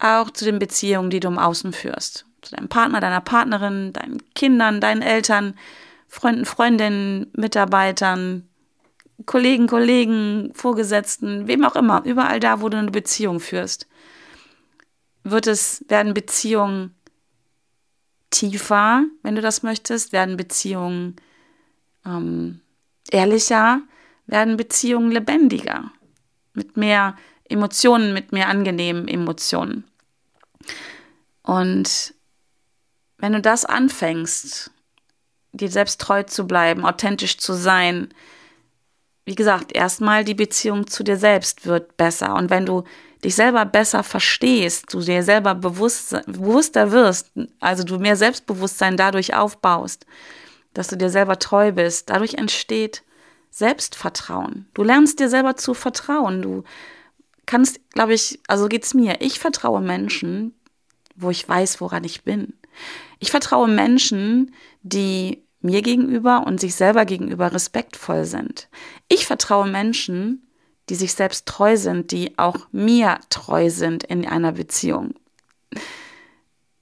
auch 0.00 0.30
zu 0.30 0.44
den 0.44 0.58
Beziehungen, 0.58 1.10
die 1.10 1.20
du 1.20 1.28
im 1.28 1.38
Außen 1.38 1.72
führst. 1.72 2.26
Zu 2.42 2.56
deinem 2.56 2.68
Partner, 2.68 3.00
deiner 3.00 3.20
Partnerin, 3.20 3.92
deinen 3.92 4.22
Kindern, 4.34 4.80
deinen 4.80 5.02
Eltern, 5.02 5.54
Freunden, 6.12 6.44
Freundinnen, 6.44 7.30
Mitarbeitern, 7.34 8.46
Kollegen, 9.24 9.66
Kollegen, 9.66 10.52
Vorgesetzten, 10.52 11.48
wem 11.48 11.64
auch 11.64 11.74
immer, 11.74 12.04
überall 12.04 12.38
da, 12.38 12.60
wo 12.60 12.68
du 12.68 12.76
eine 12.76 12.90
Beziehung 12.90 13.40
führst, 13.40 13.88
wird 15.24 15.46
es, 15.46 15.82
werden 15.88 16.12
Beziehungen 16.12 16.94
tiefer, 18.28 19.06
wenn 19.22 19.36
du 19.36 19.40
das 19.40 19.62
möchtest, 19.62 20.12
werden 20.12 20.36
Beziehungen 20.36 21.16
ähm, 22.04 22.60
ehrlicher, 23.10 23.80
werden 24.26 24.58
Beziehungen 24.58 25.12
lebendiger, 25.12 25.92
mit 26.52 26.76
mehr 26.76 27.16
Emotionen, 27.44 28.12
mit 28.12 28.32
mehr 28.32 28.48
angenehmen 28.48 29.08
Emotionen. 29.08 29.84
Und 31.42 32.12
wenn 33.16 33.32
du 33.32 33.40
das 33.40 33.64
anfängst, 33.64 34.72
dir 35.52 35.70
selbst 35.70 36.00
treu 36.00 36.22
zu 36.22 36.46
bleiben, 36.46 36.84
authentisch 36.84 37.38
zu 37.38 37.52
sein. 37.52 38.08
Wie 39.24 39.34
gesagt, 39.34 39.72
erstmal 39.72 40.24
die 40.24 40.34
Beziehung 40.34 40.86
zu 40.86 41.04
dir 41.04 41.16
selbst 41.16 41.66
wird 41.66 41.96
besser. 41.96 42.34
Und 42.34 42.50
wenn 42.50 42.66
du 42.66 42.84
dich 43.24 43.34
selber 43.34 43.64
besser 43.64 44.02
verstehst, 44.02 44.92
du 44.92 45.00
dir 45.00 45.22
selber 45.22 45.54
bewusst, 45.54 46.16
bewusster 46.26 46.90
wirst, 46.90 47.30
also 47.60 47.84
du 47.84 47.98
mehr 47.98 48.16
Selbstbewusstsein 48.16 48.96
dadurch 48.96 49.34
aufbaust, 49.34 50.06
dass 50.74 50.88
du 50.88 50.96
dir 50.96 51.10
selber 51.10 51.38
treu 51.38 51.72
bist. 51.72 52.10
Dadurch 52.10 52.34
entsteht 52.34 53.02
Selbstvertrauen. 53.50 54.66
Du 54.74 54.82
lernst 54.82 55.20
dir 55.20 55.28
selber 55.28 55.56
zu 55.56 55.74
vertrauen. 55.74 56.42
Du 56.42 56.64
kannst, 57.46 57.80
glaube 57.90 58.14
ich, 58.14 58.40
also 58.48 58.66
geht's 58.66 58.94
mir. 58.94 59.20
Ich 59.20 59.38
vertraue 59.38 59.80
Menschen, 59.80 60.54
wo 61.14 61.30
ich 61.30 61.46
weiß, 61.48 61.80
woran 61.80 62.02
ich 62.04 62.24
bin. 62.24 62.54
Ich 63.18 63.30
vertraue 63.30 63.68
Menschen, 63.68 64.54
die 64.82 65.42
mir 65.60 65.82
gegenüber 65.82 66.44
und 66.46 66.60
sich 66.60 66.74
selber 66.74 67.04
gegenüber 67.04 67.52
respektvoll 67.52 68.24
sind. 68.24 68.68
Ich 69.08 69.26
vertraue 69.26 69.68
Menschen, 69.68 70.46
die 70.88 70.94
sich 70.96 71.14
selbst 71.14 71.46
treu 71.46 71.76
sind, 71.76 72.10
die 72.10 72.36
auch 72.38 72.66
mir 72.72 73.18
treu 73.30 73.70
sind 73.70 74.04
in 74.04 74.26
einer 74.26 74.52
Beziehung. 74.52 75.14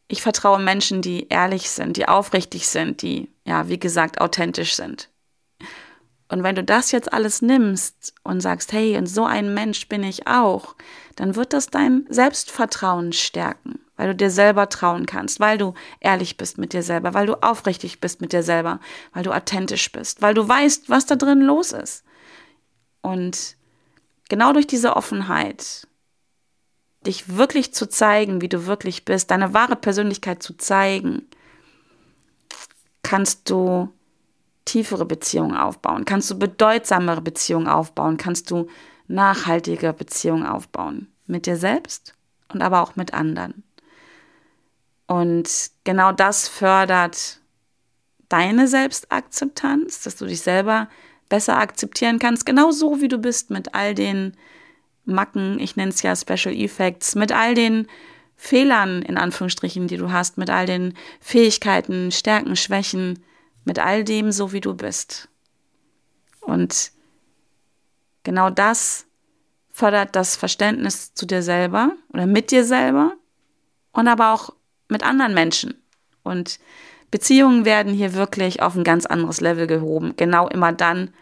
Ich 0.08 0.22
vertraue 0.22 0.58
Menschen, 0.58 1.02
die 1.02 1.28
ehrlich 1.28 1.70
sind, 1.70 1.96
die 1.96 2.08
aufrichtig 2.08 2.66
sind, 2.66 3.02
die, 3.02 3.28
ja, 3.44 3.68
wie 3.68 3.78
gesagt, 3.78 4.20
authentisch 4.20 4.74
sind. 4.74 5.08
Und 6.28 6.42
wenn 6.42 6.54
du 6.54 6.64
das 6.64 6.92
jetzt 6.92 7.12
alles 7.12 7.42
nimmst 7.42 8.14
und 8.22 8.40
sagst, 8.40 8.72
hey, 8.72 8.96
und 8.96 9.06
so 9.06 9.24
ein 9.24 9.52
Mensch 9.52 9.88
bin 9.88 10.02
ich 10.02 10.26
auch, 10.26 10.74
dann 11.16 11.36
wird 11.36 11.52
das 11.52 11.68
dein 11.68 12.06
Selbstvertrauen 12.08 13.12
stärken, 13.12 13.80
weil 14.00 14.08
du 14.08 14.14
dir 14.14 14.30
selber 14.30 14.70
trauen 14.70 15.04
kannst, 15.04 15.40
weil 15.40 15.58
du 15.58 15.74
ehrlich 16.00 16.38
bist 16.38 16.56
mit 16.56 16.72
dir 16.72 16.82
selber, 16.82 17.12
weil 17.12 17.26
du 17.26 17.34
aufrichtig 17.42 18.00
bist 18.00 18.22
mit 18.22 18.32
dir 18.32 18.42
selber, 18.42 18.80
weil 19.12 19.24
du 19.24 19.30
authentisch 19.30 19.92
bist, 19.92 20.22
weil 20.22 20.32
du 20.32 20.48
weißt, 20.48 20.88
was 20.88 21.04
da 21.04 21.16
drin 21.16 21.42
los 21.42 21.72
ist. 21.72 22.02
Und 23.02 23.58
genau 24.30 24.54
durch 24.54 24.66
diese 24.66 24.96
Offenheit, 24.96 25.86
dich 27.06 27.36
wirklich 27.36 27.74
zu 27.74 27.90
zeigen, 27.90 28.40
wie 28.40 28.48
du 28.48 28.64
wirklich 28.64 29.04
bist, 29.04 29.30
deine 29.30 29.52
wahre 29.52 29.76
Persönlichkeit 29.76 30.42
zu 30.42 30.56
zeigen, 30.56 31.28
kannst 33.02 33.50
du 33.50 33.92
tiefere 34.64 35.04
Beziehungen 35.04 35.58
aufbauen, 35.58 36.06
kannst 36.06 36.30
du 36.30 36.38
bedeutsamere 36.38 37.20
Beziehungen 37.20 37.68
aufbauen, 37.68 38.16
kannst 38.16 38.50
du 38.50 38.66
nachhaltige 39.08 39.92
Beziehungen 39.92 40.46
aufbauen. 40.46 41.08
Mit 41.26 41.44
dir 41.44 41.58
selbst 41.58 42.14
und 42.52 42.62
aber 42.62 42.82
auch 42.82 42.96
mit 42.96 43.14
anderen. 43.14 43.62
Und 45.10 45.72
genau 45.82 46.12
das 46.12 46.46
fördert 46.46 47.40
deine 48.28 48.68
Selbstakzeptanz, 48.68 50.02
dass 50.02 50.14
du 50.14 50.24
dich 50.24 50.40
selber 50.40 50.88
besser 51.28 51.58
akzeptieren 51.58 52.20
kannst, 52.20 52.46
genau 52.46 52.70
so 52.70 53.00
wie 53.00 53.08
du 53.08 53.18
bist, 53.18 53.50
mit 53.50 53.74
all 53.74 53.96
den 53.96 54.36
Macken, 55.04 55.58
ich 55.58 55.74
nenne 55.74 55.90
es 55.90 56.02
ja 56.02 56.14
Special 56.14 56.54
Effects, 56.54 57.16
mit 57.16 57.32
all 57.32 57.54
den 57.56 57.88
Fehlern 58.36 59.02
in 59.02 59.18
Anführungsstrichen, 59.18 59.88
die 59.88 59.96
du 59.96 60.12
hast, 60.12 60.38
mit 60.38 60.48
all 60.48 60.66
den 60.66 60.94
Fähigkeiten, 61.18 62.12
Stärken, 62.12 62.54
Schwächen, 62.54 63.24
mit 63.64 63.80
all 63.80 64.04
dem, 64.04 64.30
so 64.30 64.52
wie 64.52 64.60
du 64.60 64.74
bist. 64.74 65.28
Und 66.40 66.92
genau 68.22 68.48
das 68.48 69.06
fördert 69.70 70.14
das 70.14 70.36
Verständnis 70.36 71.14
zu 71.14 71.26
dir 71.26 71.42
selber 71.42 71.96
oder 72.12 72.26
mit 72.26 72.52
dir 72.52 72.64
selber 72.64 73.16
und 73.90 74.06
aber 74.06 74.32
auch 74.32 74.50
mit 74.90 75.02
anderen 75.02 75.34
Menschen. 75.34 75.74
Und 76.22 76.58
Beziehungen 77.10 77.64
werden 77.64 77.92
hier 77.92 78.14
wirklich 78.14 78.62
auf 78.62 78.76
ein 78.76 78.84
ganz 78.84 79.06
anderes 79.06 79.40
Level 79.40 79.66
gehoben. 79.66 80.14
Genau 80.16 80.48
immer 80.48 80.72
dann, 80.72 81.12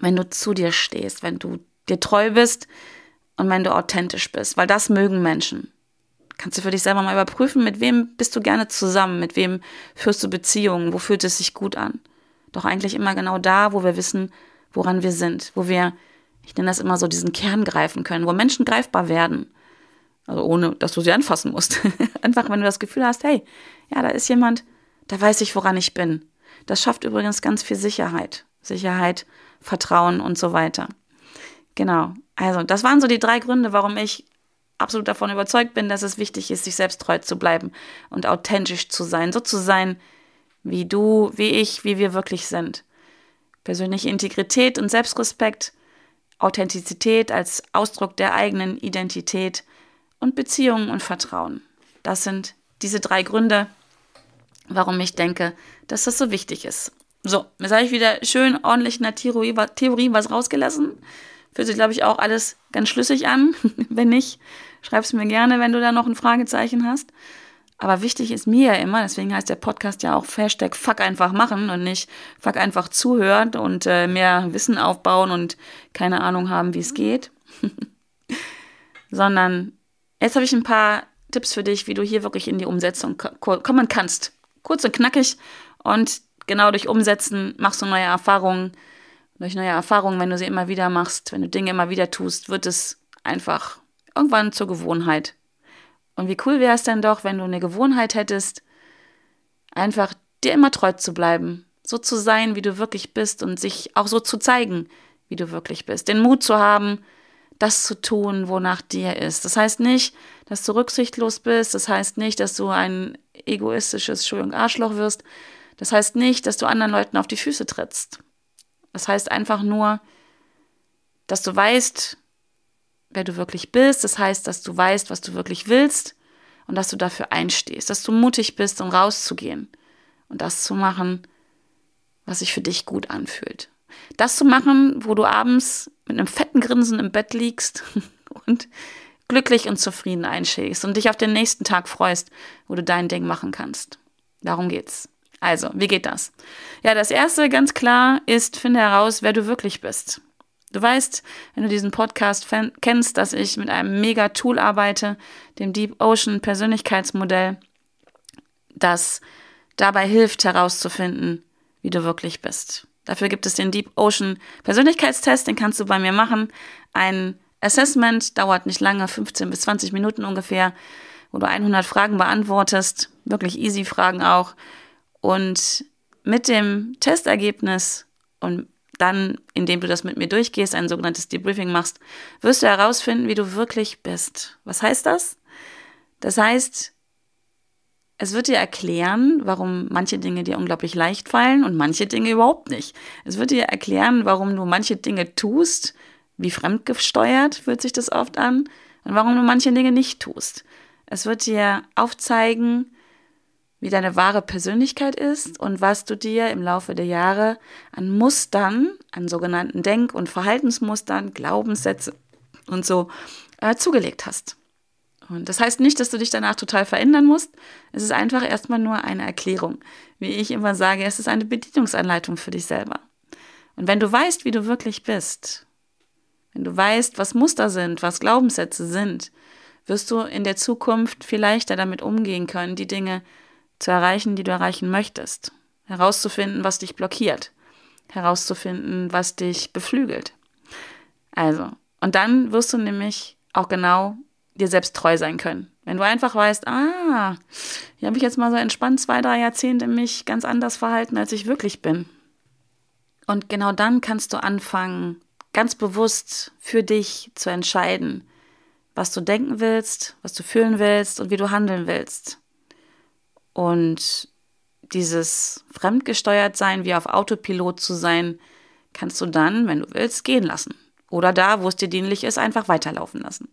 wenn 0.00 0.16
du 0.16 0.28
zu 0.28 0.54
dir 0.54 0.72
stehst, 0.72 1.22
wenn 1.22 1.38
du 1.38 1.58
dir 1.88 2.00
treu 2.00 2.30
bist 2.30 2.68
und 3.36 3.48
wenn 3.48 3.64
du 3.64 3.74
authentisch 3.74 4.30
bist, 4.30 4.56
weil 4.56 4.66
das 4.66 4.88
mögen 4.88 5.22
Menschen 5.22 5.72
kannst 6.38 6.56
du 6.56 6.62
für 6.62 6.70
dich 6.70 6.82
selber 6.82 7.02
mal 7.02 7.12
überprüfen, 7.12 7.62
mit 7.62 7.80
wem 7.80 8.16
bist 8.16 8.34
du 8.34 8.40
gerne 8.40 8.68
zusammen, 8.68 9.20
mit 9.20 9.36
wem 9.36 9.60
führst 9.94 10.22
du 10.22 10.30
Beziehungen, 10.30 10.92
wo 10.92 10.98
fühlt 10.98 11.24
es 11.24 11.38
sich 11.38 11.52
gut 11.52 11.76
an. 11.76 12.00
Doch 12.52 12.64
eigentlich 12.64 12.94
immer 12.94 13.14
genau 13.14 13.38
da, 13.38 13.72
wo 13.72 13.84
wir 13.84 13.96
wissen, 13.96 14.32
woran 14.72 15.02
wir 15.02 15.12
sind, 15.12 15.52
wo 15.54 15.68
wir, 15.68 15.92
ich 16.44 16.56
nenne 16.56 16.68
das 16.68 16.78
immer 16.78 16.96
so, 16.96 17.08
diesen 17.08 17.32
Kern 17.32 17.64
greifen 17.64 18.04
können, 18.04 18.26
wo 18.26 18.32
Menschen 18.32 18.64
greifbar 18.64 19.08
werden. 19.08 19.52
Also 20.28 20.44
ohne, 20.44 20.76
dass 20.76 20.92
du 20.92 21.00
sie 21.00 21.10
anfassen 21.10 21.52
musst. 21.52 21.80
Einfach, 22.22 22.50
wenn 22.50 22.60
du 22.60 22.66
das 22.66 22.78
Gefühl 22.78 23.04
hast, 23.04 23.24
hey, 23.24 23.42
ja, 23.88 24.02
da 24.02 24.08
ist 24.08 24.28
jemand, 24.28 24.62
da 25.08 25.18
weiß 25.18 25.40
ich, 25.40 25.56
woran 25.56 25.76
ich 25.78 25.94
bin. 25.94 26.26
Das 26.66 26.82
schafft 26.82 27.04
übrigens 27.04 27.40
ganz 27.40 27.62
viel 27.62 27.78
Sicherheit. 27.78 28.44
Sicherheit, 28.60 29.24
Vertrauen 29.60 30.20
und 30.20 30.36
so 30.36 30.52
weiter. 30.52 30.88
Genau. 31.74 32.12
Also, 32.36 32.62
das 32.62 32.84
waren 32.84 33.00
so 33.00 33.06
die 33.06 33.18
drei 33.18 33.38
Gründe, 33.38 33.72
warum 33.72 33.96
ich 33.96 34.26
absolut 34.76 35.08
davon 35.08 35.30
überzeugt 35.30 35.72
bin, 35.72 35.88
dass 35.88 36.02
es 36.02 36.18
wichtig 36.18 36.50
ist, 36.50 36.64
sich 36.64 36.76
selbst 36.76 37.00
treu 37.00 37.18
zu 37.18 37.38
bleiben 37.38 37.72
und 38.10 38.26
authentisch 38.26 38.90
zu 38.90 39.04
sein, 39.04 39.32
so 39.32 39.40
zu 39.40 39.56
sein, 39.56 39.98
wie 40.62 40.84
du, 40.84 41.30
wie 41.34 41.50
ich, 41.50 41.84
wie 41.84 41.96
wir 41.96 42.12
wirklich 42.12 42.46
sind. 42.46 42.84
Persönliche 43.64 44.10
Integrität 44.10 44.78
und 44.78 44.90
Selbstrespekt, 44.90 45.72
Authentizität 46.38 47.32
als 47.32 47.62
Ausdruck 47.72 48.16
der 48.18 48.34
eigenen 48.34 48.76
Identität 48.78 49.64
und 50.20 50.34
Beziehungen 50.34 50.90
und 50.90 51.02
Vertrauen. 51.02 51.62
Das 52.02 52.24
sind 52.24 52.54
diese 52.82 53.00
drei 53.00 53.22
Gründe, 53.22 53.66
warum 54.68 54.98
ich 55.00 55.14
denke, 55.14 55.54
dass 55.86 56.04
das 56.04 56.18
so 56.18 56.30
wichtig 56.30 56.64
ist. 56.64 56.92
So, 57.24 57.46
jetzt 57.58 57.72
habe 57.72 57.84
ich 57.84 57.90
wieder 57.90 58.24
schön 58.24 58.58
ordentlich 58.62 58.98
in 58.98 59.02
der 59.02 59.14
Theorie, 59.14 59.54
Theorie 59.74 60.12
was 60.12 60.30
rausgelassen. 60.30 60.92
Fühlt 61.54 61.66
sich, 61.66 61.76
glaube 61.76 61.92
ich, 61.92 62.04
auch 62.04 62.18
alles 62.18 62.56
ganz 62.72 62.88
schlüssig 62.88 63.26
an. 63.26 63.54
Wenn 63.88 64.08
nicht, 64.10 64.38
schreib 64.82 65.04
es 65.04 65.12
mir 65.12 65.26
gerne, 65.26 65.58
wenn 65.58 65.72
du 65.72 65.80
da 65.80 65.92
noch 65.92 66.06
ein 66.06 66.14
Fragezeichen 66.14 66.86
hast. 66.86 67.12
Aber 67.78 68.02
wichtig 68.02 68.32
ist 68.32 68.46
mir 68.46 68.74
ja 68.74 68.74
immer, 68.74 69.02
deswegen 69.02 69.32
heißt 69.32 69.48
der 69.48 69.54
Podcast 69.54 70.02
ja 70.02 70.16
auch 70.16 70.26
Hashtag 70.36 70.74
Fuck 70.74 71.00
einfach 71.00 71.32
machen 71.32 71.70
und 71.70 71.84
nicht 71.84 72.10
Fuck 72.40 72.56
einfach 72.56 72.88
zuhören 72.88 73.54
und 73.54 73.86
äh, 73.86 74.08
mehr 74.08 74.52
Wissen 74.52 74.78
aufbauen 74.78 75.30
und 75.30 75.56
keine 75.92 76.20
Ahnung 76.20 76.50
haben, 76.50 76.74
wie 76.74 76.80
es 76.80 76.92
geht. 76.92 77.30
Sondern 79.10 79.77
jetzt 80.20 80.34
habe 80.34 80.44
ich 80.44 80.52
ein 80.52 80.62
paar 80.62 81.04
Tipps 81.30 81.54
für 81.54 81.62
dich, 81.62 81.86
wie 81.86 81.94
du 81.94 82.02
hier 82.02 82.22
wirklich 82.22 82.48
in 82.48 82.58
die 82.58 82.66
Umsetzung 82.66 83.18
kommen 83.18 83.88
kannst. 83.88 84.32
Kurz 84.62 84.84
und 84.84 84.92
knackig 84.92 85.36
und 85.82 86.20
genau 86.46 86.70
durch 86.70 86.88
Umsetzen 86.88 87.54
machst 87.58 87.82
du 87.82 87.86
neue 87.86 88.02
Erfahrungen. 88.02 88.72
Durch 89.38 89.54
neue 89.54 89.68
Erfahrungen, 89.68 90.18
wenn 90.18 90.30
du 90.30 90.38
sie 90.38 90.46
immer 90.46 90.66
wieder 90.66 90.90
machst, 90.90 91.30
wenn 91.32 91.42
du 91.42 91.48
Dinge 91.48 91.70
immer 91.70 91.90
wieder 91.90 92.10
tust, 92.10 92.48
wird 92.48 92.66
es 92.66 92.98
einfach 93.22 93.78
irgendwann 94.16 94.52
zur 94.52 94.66
Gewohnheit. 94.66 95.34
Und 96.16 96.28
wie 96.28 96.36
cool 96.44 96.58
wäre 96.58 96.74
es 96.74 96.82
denn 96.82 97.02
doch, 97.02 97.22
wenn 97.22 97.38
du 97.38 97.44
eine 97.44 97.60
Gewohnheit 97.60 98.16
hättest, 98.16 98.64
einfach 99.72 100.14
dir 100.42 100.52
immer 100.52 100.72
treu 100.72 100.92
zu 100.92 101.14
bleiben, 101.14 101.66
so 101.84 101.98
zu 101.98 102.16
sein, 102.16 102.56
wie 102.56 102.62
du 102.62 102.78
wirklich 102.78 103.14
bist 103.14 103.44
und 103.44 103.60
sich 103.60 103.94
auch 103.94 104.08
so 104.08 104.18
zu 104.18 104.38
zeigen, 104.38 104.88
wie 105.28 105.36
du 105.36 105.52
wirklich 105.52 105.86
bist. 105.86 106.08
Den 106.08 106.20
Mut 106.20 106.42
zu 106.42 106.58
haben, 106.58 107.04
das 107.58 107.82
zu 107.82 108.00
tun, 108.00 108.48
wonach 108.48 108.80
dir 108.80 109.16
ist. 109.16 109.44
Das 109.44 109.56
heißt 109.56 109.80
nicht, 109.80 110.14
dass 110.46 110.64
du 110.64 110.72
rücksichtslos 110.72 111.40
bist. 111.40 111.74
Das 111.74 111.88
heißt 111.88 112.16
nicht, 112.16 112.40
dass 112.40 112.54
du 112.54 112.68
ein 112.68 113.18
egoistisches 113.32 114.20
Entschuldigung, 114.20 114.54
Arschloch 114.54 114.94
wirst. 114.94 115.24
Das 115.76 115.92
heißt 115.92 116.16
nicht, 116.16 116.46
dass 116.46 116.56
du 116.56 116.66
anderen 116.66 116.92
Leuten 116.92 117.16
auf 117.16 117.26
die 117.26 117.36
Füße 117.36 117.66
trittst. 117.66 118.20
Das 118.92 119.08
heißt 119.08 119.30
einfach 119.30 119.62
nur, 119.62 120.00
dass 121.26 121.42
du 121.42 121.54
weißt, 121.54 122.16
wer 123.10 123.24
du 123.24 123.36
wirklich 123.36 123.72
bist. 123.72 124.04
Das 124.04 124.18
heißt, 124.18 124.46
dass 124.46 124.62
du 124.62 124.76
weißt, 124.76 125.10
was 125.10 125.20
du 125.20 125.34
wirklich 125.34 125.68
willst 125.68 126.14
und 126.66 126.74
dass 126.74 126.88
du 126.88 126.96
dafür 126.96 127.32
einstehst, 127.32 127.90
dass 127.90 128.02
du 128.02 128.12
mutig 128.12 128.56
bist, 128.56 128.80
um 128.80 128.90
rauszugehen 128.90 129.68
und 130.28 130.40
das 130.42 130.62
zu 130.62 130.74
machen, 130.74 131.26
was 132.24 132.40
sich 132.40 132.52
für 132.52 132.60
dich 132.60 132.86
gut 132.86 133.10
anfühlt. 133.10 133.70
Das 134.16 134.36
zu 134.36 134.44
machen, 134.44 135.04
wo 135.04 135.14
du 135.14 135.24
abends 135.24 135.90
mit 136.06 136.18
einem 136.18 136.26
fetten 136.26 136.60
Grinsen 136.60 136.98
im 136.98 137.10
Bett 137.10 137.34
liegst 137.34 137.84
und 138.46 138.68
glücklich 139.28 139.68
und 139.68 139.78
zufrieden 139.78 140.24
einschlägst 140.24 140.84
und 140.84 140.96
dich 140.96 141.10
auf 141.10 141.16
den 141.16 141.32
nächsten 141.32 141.64
Tag 141.64 141.88
freust, 141.88 142.30
wo 142.66 142.74
du 142.74 142.82
dein 142.82 143.08
Ding 143.08 143.26
machen 143.26 143.52
kannst. 143.52 143.98
Darum 144.42 144.68
geht's. 144.68 145.08
Also, 145.40 145.70
wie 145.74 145.86
geht 145.86 146.06
das? 146.06 146.32
Ja, 146.82 146.94
das 146.94 147.10
erste 147.10 147.48
ganz 147.48 147.74
klar 147.74 148.20
ist, 148.26 148.56
finde 148.56 148.80
heraus, 148.80 149.22
wer 149.22 149.32
du 149.32 149.46
wirklich 149.46 149.80
bist. 149.80 150.20
Du 150.72 150.82
weißt, 150.82 151.22
wenn 151.54 151.62
du 151.62 151.68
diesen 151.68 151.90
Podcast 151.90 152.46
kennst, 152.80 153.16
dass 153.16 153.32
ich 153.32 153.56
mit 153.56 153.70
einem 153.70 154.00
mega 154.00 154.30
Tool 154.30 154.58
arbeite, 154.58 155.16
dem 155.58 155.72
Deep 155.72 156.02
Ocean 156.02 156.40
Persönlichkeitsmodell, 156.40 157.58
das 158.74 159.20
dabei 159.76 160.06
hilft 160.06 160.44
herauszufinden, 160.44 161.42
wie 161.82 161.90
du 161.90 162.04
wirklich 162.04 162.42
bist. 162.42 162.86
Dafür 163.08 163.30
gibt 163.30 163.46
es 163.46 163.54
den 163.54 163.70
Deep 163.70 163.90
Ocean 163.96 164.38
Persönlichkeitstest, 164.64 165.46
den 165.46 165.56
kannst 165.56 165.80
du 165.80 165.86
bei 165.86 165.98
mir 165.98 166.12
machen. 166.12 166.52
Ein 166.92 167.38
Assessment 167.62 168.36
dauert 168.36 168.66
nicht 168.66 168.80
lange, 168.80 169.08
15 169.08 169.48
bis 169.48 169.62
20 169.62 169.92
Minuten 169.94 170.26
ungefähr, 170.26 170.74
wo 171.32 171.38
du 171.38 171.46
100 171.46 171.86
Fragen 171.86 172.18
beantwortest, 172.18 173.08
wirklich 173.24 173.58
easy 173.58 173.86
Fragen 173.86 174.22
auch. 174.22 174.54
Und 175.22 175.86
mit 176.22 176.48
dem 176.48 176.96
Testergebnis 177.00 178.04
und 178.40 178.68
dann, 178.98 179.38
indem 179.54 179.80
du 179.80 179.86
das 179.86 180.04
mit 180.04 180.18
mir 180.18 180.28
durchgehst, 180.28 180.74
ein 180.74 180.90
sogenanntes 180.90 181.28
Debriefing 181.28 181.72
machst, 181.72 182.00
wirst 182.42 182.62
du 182.62 182.66
herausfinden, 182.66 183.26
wie 183.26 183.34
du 183.34 183.54
wirklich 183.54 184.02
bist. 184.02 184.58
Was 184.64 184.82
heißt 184.82 185.06
das? 185.06 185.38
Das 186.20 186.36
heißt, 186.36 186.92
Es 188.20 188.32
wird 188.32 188.48
dir 188.48 188.56
erklären, 188.56 189.40
warum 189.44 189.86
manche 189.90 190.18
Dinge 190.18 190.42
dir 190.42 190.58
unglaublich 190.58 190.96
leicht 190.96 191.28
fallen 191.28 191.62
und 191.62 191.76
manche 191.76 192.06
Dinge 192.06 192.30
überhaupt 192.30 192.68
nicht. 192.68 192.96
Es 193.24 193.38
wird 193.38 193.52
dir 193.52 193.64
erklären, 193.64 194.24
warum 194.24 194.56
du 194.56 194.64
manche 194.64 194.96
Dinge 194.96 195.36
tust, 195.36 195.94
wie 196.36 196.50
fremdgesteuert 196.50 197.54
fühlt 197.54 197.80
sich 197.80 197.92
das 197.92 198.10
oft 198.10 198.36
an, 198.36 198.68
und 199.04 199.14
warum 199.14 199.36
du 199.36 199.42
manche 199.42 199.72
Dinge 199.72 199.92
nicht 199.92 200.20
tust. 200.20 200.64
Es 201.06 201.24
wird 201.24 201.46
dir 201.46 201.82
aufzeigen, 201.94 202.94
wie 203.80 203.88
deine 203.88 204.16
wahre 204.16 204.42
Persönlichkeit 204.42 205.14
ist 205.14 205.58
und 205.58 205.80
was 205.80 206.04
du 206.04 206.16
dir 206.16 206.50
im 206.50 206.60
Laufe 206.60 206.94
der 206.94 207.06
Jahre 207.06 207.58
an 207.92 208.10
Mustern, 208.10 208.90
an 209.12 209.28
sogenannten 209.28 209.82
Denk- 209.82 210.14
und 210.14 210.28
Verhaltensmustern, 210.28 211.32
Glaubenssätze 211.32 212.12
und 212.66 212.84
so 212.84 213.08
äh, 213.62 213.76
zugelegt 213.76 214.26
hast. 214.26 214.57
Und 215.28 215.48
das 215.48 215.60
heißt 215.60 215.80
nicht, 215.80 216.00
dass 216.00 216.10
du 216.10 216.18
dich 216.18 216.30
danach 216.30 216.54
total 216.54 216.84
verändern 216.84 217.26
musst. 217.26 217.52
Es 217.92 218.02
ist 218.02 218.12
einfach 218.12 218.42
erstmal 218.42 218.78
nur 218.78 219.04
eine 219.04 219.24
Erklärung. 219.24 219.78
Wie 220.18 220.30
ich 220.30 220.50
immer 220.50 220.74
sage, 220.74 221.04
es 221.04 221.18
ist 221.18 221.28
eine 221.28 221.44
Bedienungsanleitung 221.44 222.36
für 222.36 222.50
dich 222.50 222.66
selber. 222.66 223.00
Und 223.76 223.86
wenn 223.86 224.00
du 224.00 224.10
weißt, 224.10 224.44
wie 224.44 224.50
du 224.50 224.66
wirklich 224.66 225.02
bist, 225.02 225.66
wenn 226.52 226.64
du 226.64 226.76
weißt, 226.76 227.18
was 227.18 227.34
Muster 227.34 227.70
sind, 227.70 228.02
was 228.02 228.20
Glaubenssätze 228.20 228.86
sind, 228.86 229.30
wirst 229.86 230.10
du 230.10 230.20
in 230.20 230.44
der 230.44 230.56
Zukunft 230.56 231.24
viel 231.24 231.40
leichter 231.40 231.76
damit 231.76 232.02
umgehen 232.02 232.46
können, 232.46 232.76
die 232.76 232.86
Dinge 232.86 233.22
zu 233.78 233.90
erreichen, 233.90 234.34
die 234.34 234.44
du 234.44 234.50
erreichen 234.50 234.90
möchtest. 234.90 235.52
Herauszufinden, 235.84 236.64
was 236.64 236.78
dich 236.78 236.96
blockiert. 236.96 237.52
Herauszufinden, 238.10 239.12
was 239.12 239.36
dich 239.36 239.72
beflügelt. 239.72 240.32
Also, 241.32 241.70
und 242.00 242.14
dann 242.14 242.52
wirst 242.52 242.72
du 242.72 242.78
nämlich 242.78 243.36
auch 243.52 243.68
genau 243.68 244.16
dir 244.58 244.68
selbst 244.68 244.94
treu 244.94 245.16
sein 245.16 245.36
können. 245.36 245.70
Wenn 245.84 245.96
du 245.96 246.04
einfach 246.04 246.34
weißt, 246.34 246.66
ah, 246.66 247.36
hier 247.96 248.06
habe 248.06 248.16
ich 248.16 248.22
jetzt 248.22 248.38
mal 248.38 248.50
so 248.50 248.56
entspannt 248.56 249.00
zwei, 249.00 249.20
drei 249.22 249.38
Jahrzehnte 249.38 249.86
mich 249.86 250.24
ganz 250.24 250.44
anders 250.44 250.76
verhalten, 250.76 251.16
als 251.16 251.32
ich 251.32 251.46
wirklich 251.46 251.80
bin. 251.80 252.06
Und 253.26 253.48
genau 253.48 253.72
dann 253.72 254.00
kannst 254.00 254.32
du 254.32 254.42
anfangen, 254.42 255.20
ganz 255.52 255.74
bewusst 255.74 256.52
für 256.58 256.82
dich 256.82 257.30
zu 257.34 257.50
entscheiden, 257.50 258.26
was 258.94 259.12
du 259.12 259.20
denken 259.20 259.60
willst, 259.60 260.16
was 260.22 260.34
du 260.34 260.42
fühlen 260.42 260.78
willst 260.78 261.20
und 261.20 261.30
wie 261.30 261.36
du 261.36 261.50
handeln 261.50 261.86
willst. 261.86 262.38
Und 263.52 264.28
dieses 264.92 265.64
fremdgesteuert 265.72 266.56
sein, 266.56 266.84
wie 266.84 266.94
auf 266.94 267.06
Autopilot 267.06 267.80
zu 267.80 267.94
sein, 267.94 268.38
kannst 268.92 269.20
du 269.20 269.26
dann, 269.26 269.66
wenn 269.66 269.80
du 269.80 269.86
willst, 269.92 270.24
gehen 270.24 270.44
lassen. 270.44 270.74
Oder 271.10 271.32
da, 271.32 271.62
wo 271.62 271.68
es 271.68 271.76
dir 271.76 271.88
dienlich 271.88 272.24
ist, 272.24 272.38
einfach 272.38 272.68
weiterlaufen 272.68 273.20
lassen. 273.20 273.48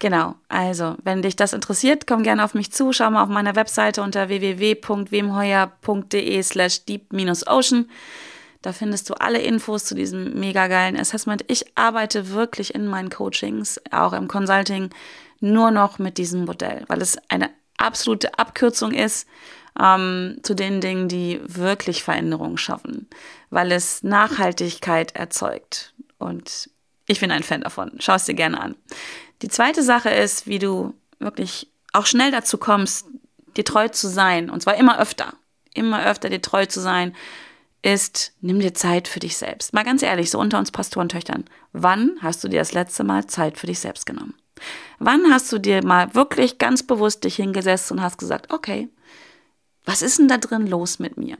Genau, 0.00 0.36
also 0.48 0.94
wenn 1.02 1.22
dich 1.22 1.34
das 1.34 1.52
interessiert, 1.52 2.06
komm 2.06 2.22
gerne 2.22 2.44
auf 2.44 2.54
mich 2.54 2.70
zu, 2.70 2.92
schau 2.92 3.10
mal 3.10 3.24
auf 3.24 3.28
meiner 3.28 3.56
Webseite 3.56 4.00
unter 4.00 4.28
www.wemheuer.de 4.28 6.42
slash 6.42 6.84
deep-ocean. 6.84 7.90
Da 8.62 8.72
findest 8.72 9.10
du 9.10 9.14
alle 9.14 9.40
Infos 9.40 9.84
zu 9.84 9.96
diesem 9.96 10.38
mega 10.38 10.68
geilen 10.68 10.96
Assessment. 10.98 11.44
Ich 11.48 11.76
arbeite 11.76 12.30
wirklich 12.30 12.76
in 12.76 12.86
meinen 12.86 13.10
Coachings, 13.10 13.80
auch 13.90 14.12
im 14.12 14.28
Consulting, 14.28 14.90
nur 15.40 15.72
noch 15.72 15.98
mit 15.98 16.18
diesem 16.18 16.44
Modell, 16.44 16.84
weil 16.88 17.02
es 17.02 17.18
eine 17.28 17.50
absolute 17.76 18.38
Abkürzung 18.38 18.92
ist 18.92 19.26
ähm, 19.80 20.38
zu 20.42 20.54
den 20.54 20.80
Dingen, 20.80 21.08
die 21.08 21.40
wirklich 21.44 22.02
Veränderungen 22.02 22.58
schaffen, 22.58 23.08
weil 23.50 23.72
es 23.72 24.02
Nachhaltigkeit 24.02 25.14
erzeugt. 25.14 25.94
Und 26.18 26.70
ich 27.06 27.20
bin 27.20 27.30
ein 27.30 27.42
Fan 27.42 27.62
davon. 27.62 27.92
Schau 28.00 28.14
es 28.14 28.24
dir 28.24 28.34
gerne 28.34 28.60
an. 28.60 28.74
Die 29.42 29.48
zweite 29.48 29.82
Sache 29.82 30.10
ist, 30.10 30.46
wie 30.46 30.58
du 30.58 30.94
wirklich 31.18 31.68
auch 31.92 32.06
schnell 32.06 32.30
dazu 32.30 32.58
kommst, 32.58 33.06
dir 33.56 33.64
treu 33.64 33.88
zu 33.88 34.08
sein. 34.08 34.50
Und 34.50 34.62
zwar 34.62 34.76
immer 34.76 34.98
öfter. 34.98 35.34
Immer 35.74 36.04
öfter 36.06 36.28
dir 36.28 36.42
treu 36.42 36.66
zu 36.66 36.80
sein, 36.80 37.14
ist, 37.82 38.32
nimm 38.40 38.58
dir 38.58 38.74
Zeit 38.74 39.06
für 39.06 39.20
dich 39.20 39.36
selbst. 39.36 39.72
Mal 39.72 39.84
ganz 39.84 40.02
ehrlich, 40.02 40.30
so 40.30 40.38
unter 40.38 40.58
uns 40.58 40.72
Pastorentöchtern. 40.72 41.44
Wann 41.72 42.16
hast 42.20 42.42
du 42.42 42.48
dir 42.48 42.58
das 42.58 42.72
letzte 42.72 43.04
Mal 43.04 43.26
Zeit 43.26 43.58
für 43.58 43.66
dich 43.66 43.78
selbst 43.78 44.06
genommen? 44.06 44.34
Wann 44.98 45.32
hast 45.32 45.52
du 45.52 45.58
dir 45.58 45.84
mal 45.84 46.14
wirklich 46.14 46.58
ganz 46.58 46.82
bewusst 46.82 47.22
dich 47.22 47.36
hingesetzt 47.36 47.92
und 47.92 48.02
hast 48.02 48.18
gesagt, 48.18 48.52
okay, 48.52 48.88
was 49.84 50.02
ist 50.02 50.18
denn 50.18 50.28
da 50.28 50.38
drin 50.38 50.66
los 50.66 50.98
mit 50.98 51.16
mir? 51.16 51.36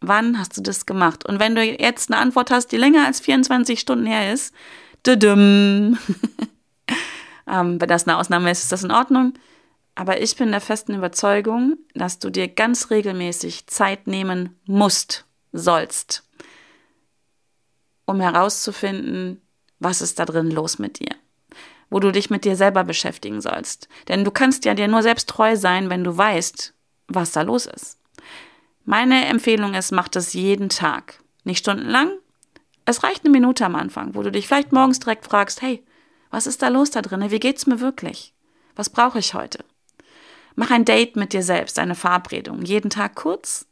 Wann 0.00 0.38
hast 0.38 0.56
du 0.56 0.60
das 0.60 0.86
gemacht? 0.86 1.26
Und 1.26 1.40
wenn 1.40 1.54
du 1.54 1.62
jetzt 1.64 2.10
eine 2.10 2.20
Antwort 2.20 2.50
hast, 2.50 2.68
die 2.68 2.76
länger 2.76 3.06
als 3.06 3.20
24 3.20 3.78
Stunden 3.78 4.06
her 4.06 4.32
ist, 4.32 4.54
ähm, 7.52 7.80
wenn 7.80 7.88
das 7.88 8.08
eine 8.08 8.16
Ausnahme 8.16 8.50
ist, 8.50 8.62
ist 8.62 8.72
das 8.72 8.82
in 8.82 8.90
Ordnung. 8.90 9.34
Aber 9.94 10.22
ich 10.22 10.34
bin 10.36 10.50
der 10.50 10.62
festen 10.62 10.94
Überzeugung, 10.94 11.76
dass 11.94 12.18
du 12.18 12.30
dir 12.30 12.48
ganz 12.48 12.90
regelmäßig 12.90 13.66
Zeit 13.66 14.06
nehmen 14.06 14.58
musst, 14.64 15.26
sollst, 15.52 16.26
um 18.06 18.20
herauszufinden, 18.20 19.42
was 19.78 20.00
ist 20.00 20.18
da 20.18 20.24
drin 20.24 20.50
los 20.50 20.78
mit 20.78 20.98
dir. 20.98 21.14
Wo 21.90 22.00
du 22.00 22.10
dich 22.10 22.30
mit 22.30 22.46
dir 22.46 22.56
selber 22.56 22.84
beschäftigen 22.84 23.42
sollst. 23.42 23.86
Denn 24.08 24.24
du 24.24 24.30
kannst 24.30 24.64
ja 24.64 24.72
dir 24.72 24.88
nur 24.88 25.02
selbst 25.02 25.28
treu 25.28 25.56
sein, 25.56 25.90
wenn 25.90 26.04
du 26.04 26.16
weißt, 26.16 26.72
was 27.08 27.32
da 27.32 27.42
los 27.42 27.66
ist. 27.66 27.98
Meine 28.86 29.26
Empfehlung 29.26 29.74
ist, 29.74 29.92
mach 29.92 30.08
das 30.08 30.32
jeden 30.32 30.70
Tag. 30.70 31.22
Nicht 31.44 31.58
stundenlang. 31.58 32.12
Es 32.86 33.02
reicht 33.02 33.24
eine 33.24 33.32
Minute 33.32 33.66
am 33.66 33.76
Anfang, 33.76 34.14
wo 34.14 34.22
du 34.22 34.32
dich 34.32 34.46
vielleicht 34.46 34.72
morgens 34.72 35.00
direkt 35.00 35.26
fragst, 35.26 35.60
hey, 35.60 35.84
was 36.32 36.48
ist 36.48 36.62
da 36.62 36.68
los 36.68 36.90
da 36.90 37.02
drin? 37.02 37.30
Wie 37.30 37.38
geht's 37.38 37.66
mir 37.66 37.78
wirklich? 37.78 38.34
Was 38.74 38.90
brauche 38.90 39.18
ich 39.20 39.34
heute? 39.34 39.64
Mach 40.56 40.70
ein 40.70 40.84
Date 40.84 41.14
mit 41.14 41.32
dir 41.32 41.42
selbst, 41.42 41.78
eine 41.78 41.94
Verabredung. 41.94 42.62
Jeden 42.62 42.90
Tag 42.90 43.14
kurz, 43.14 43.66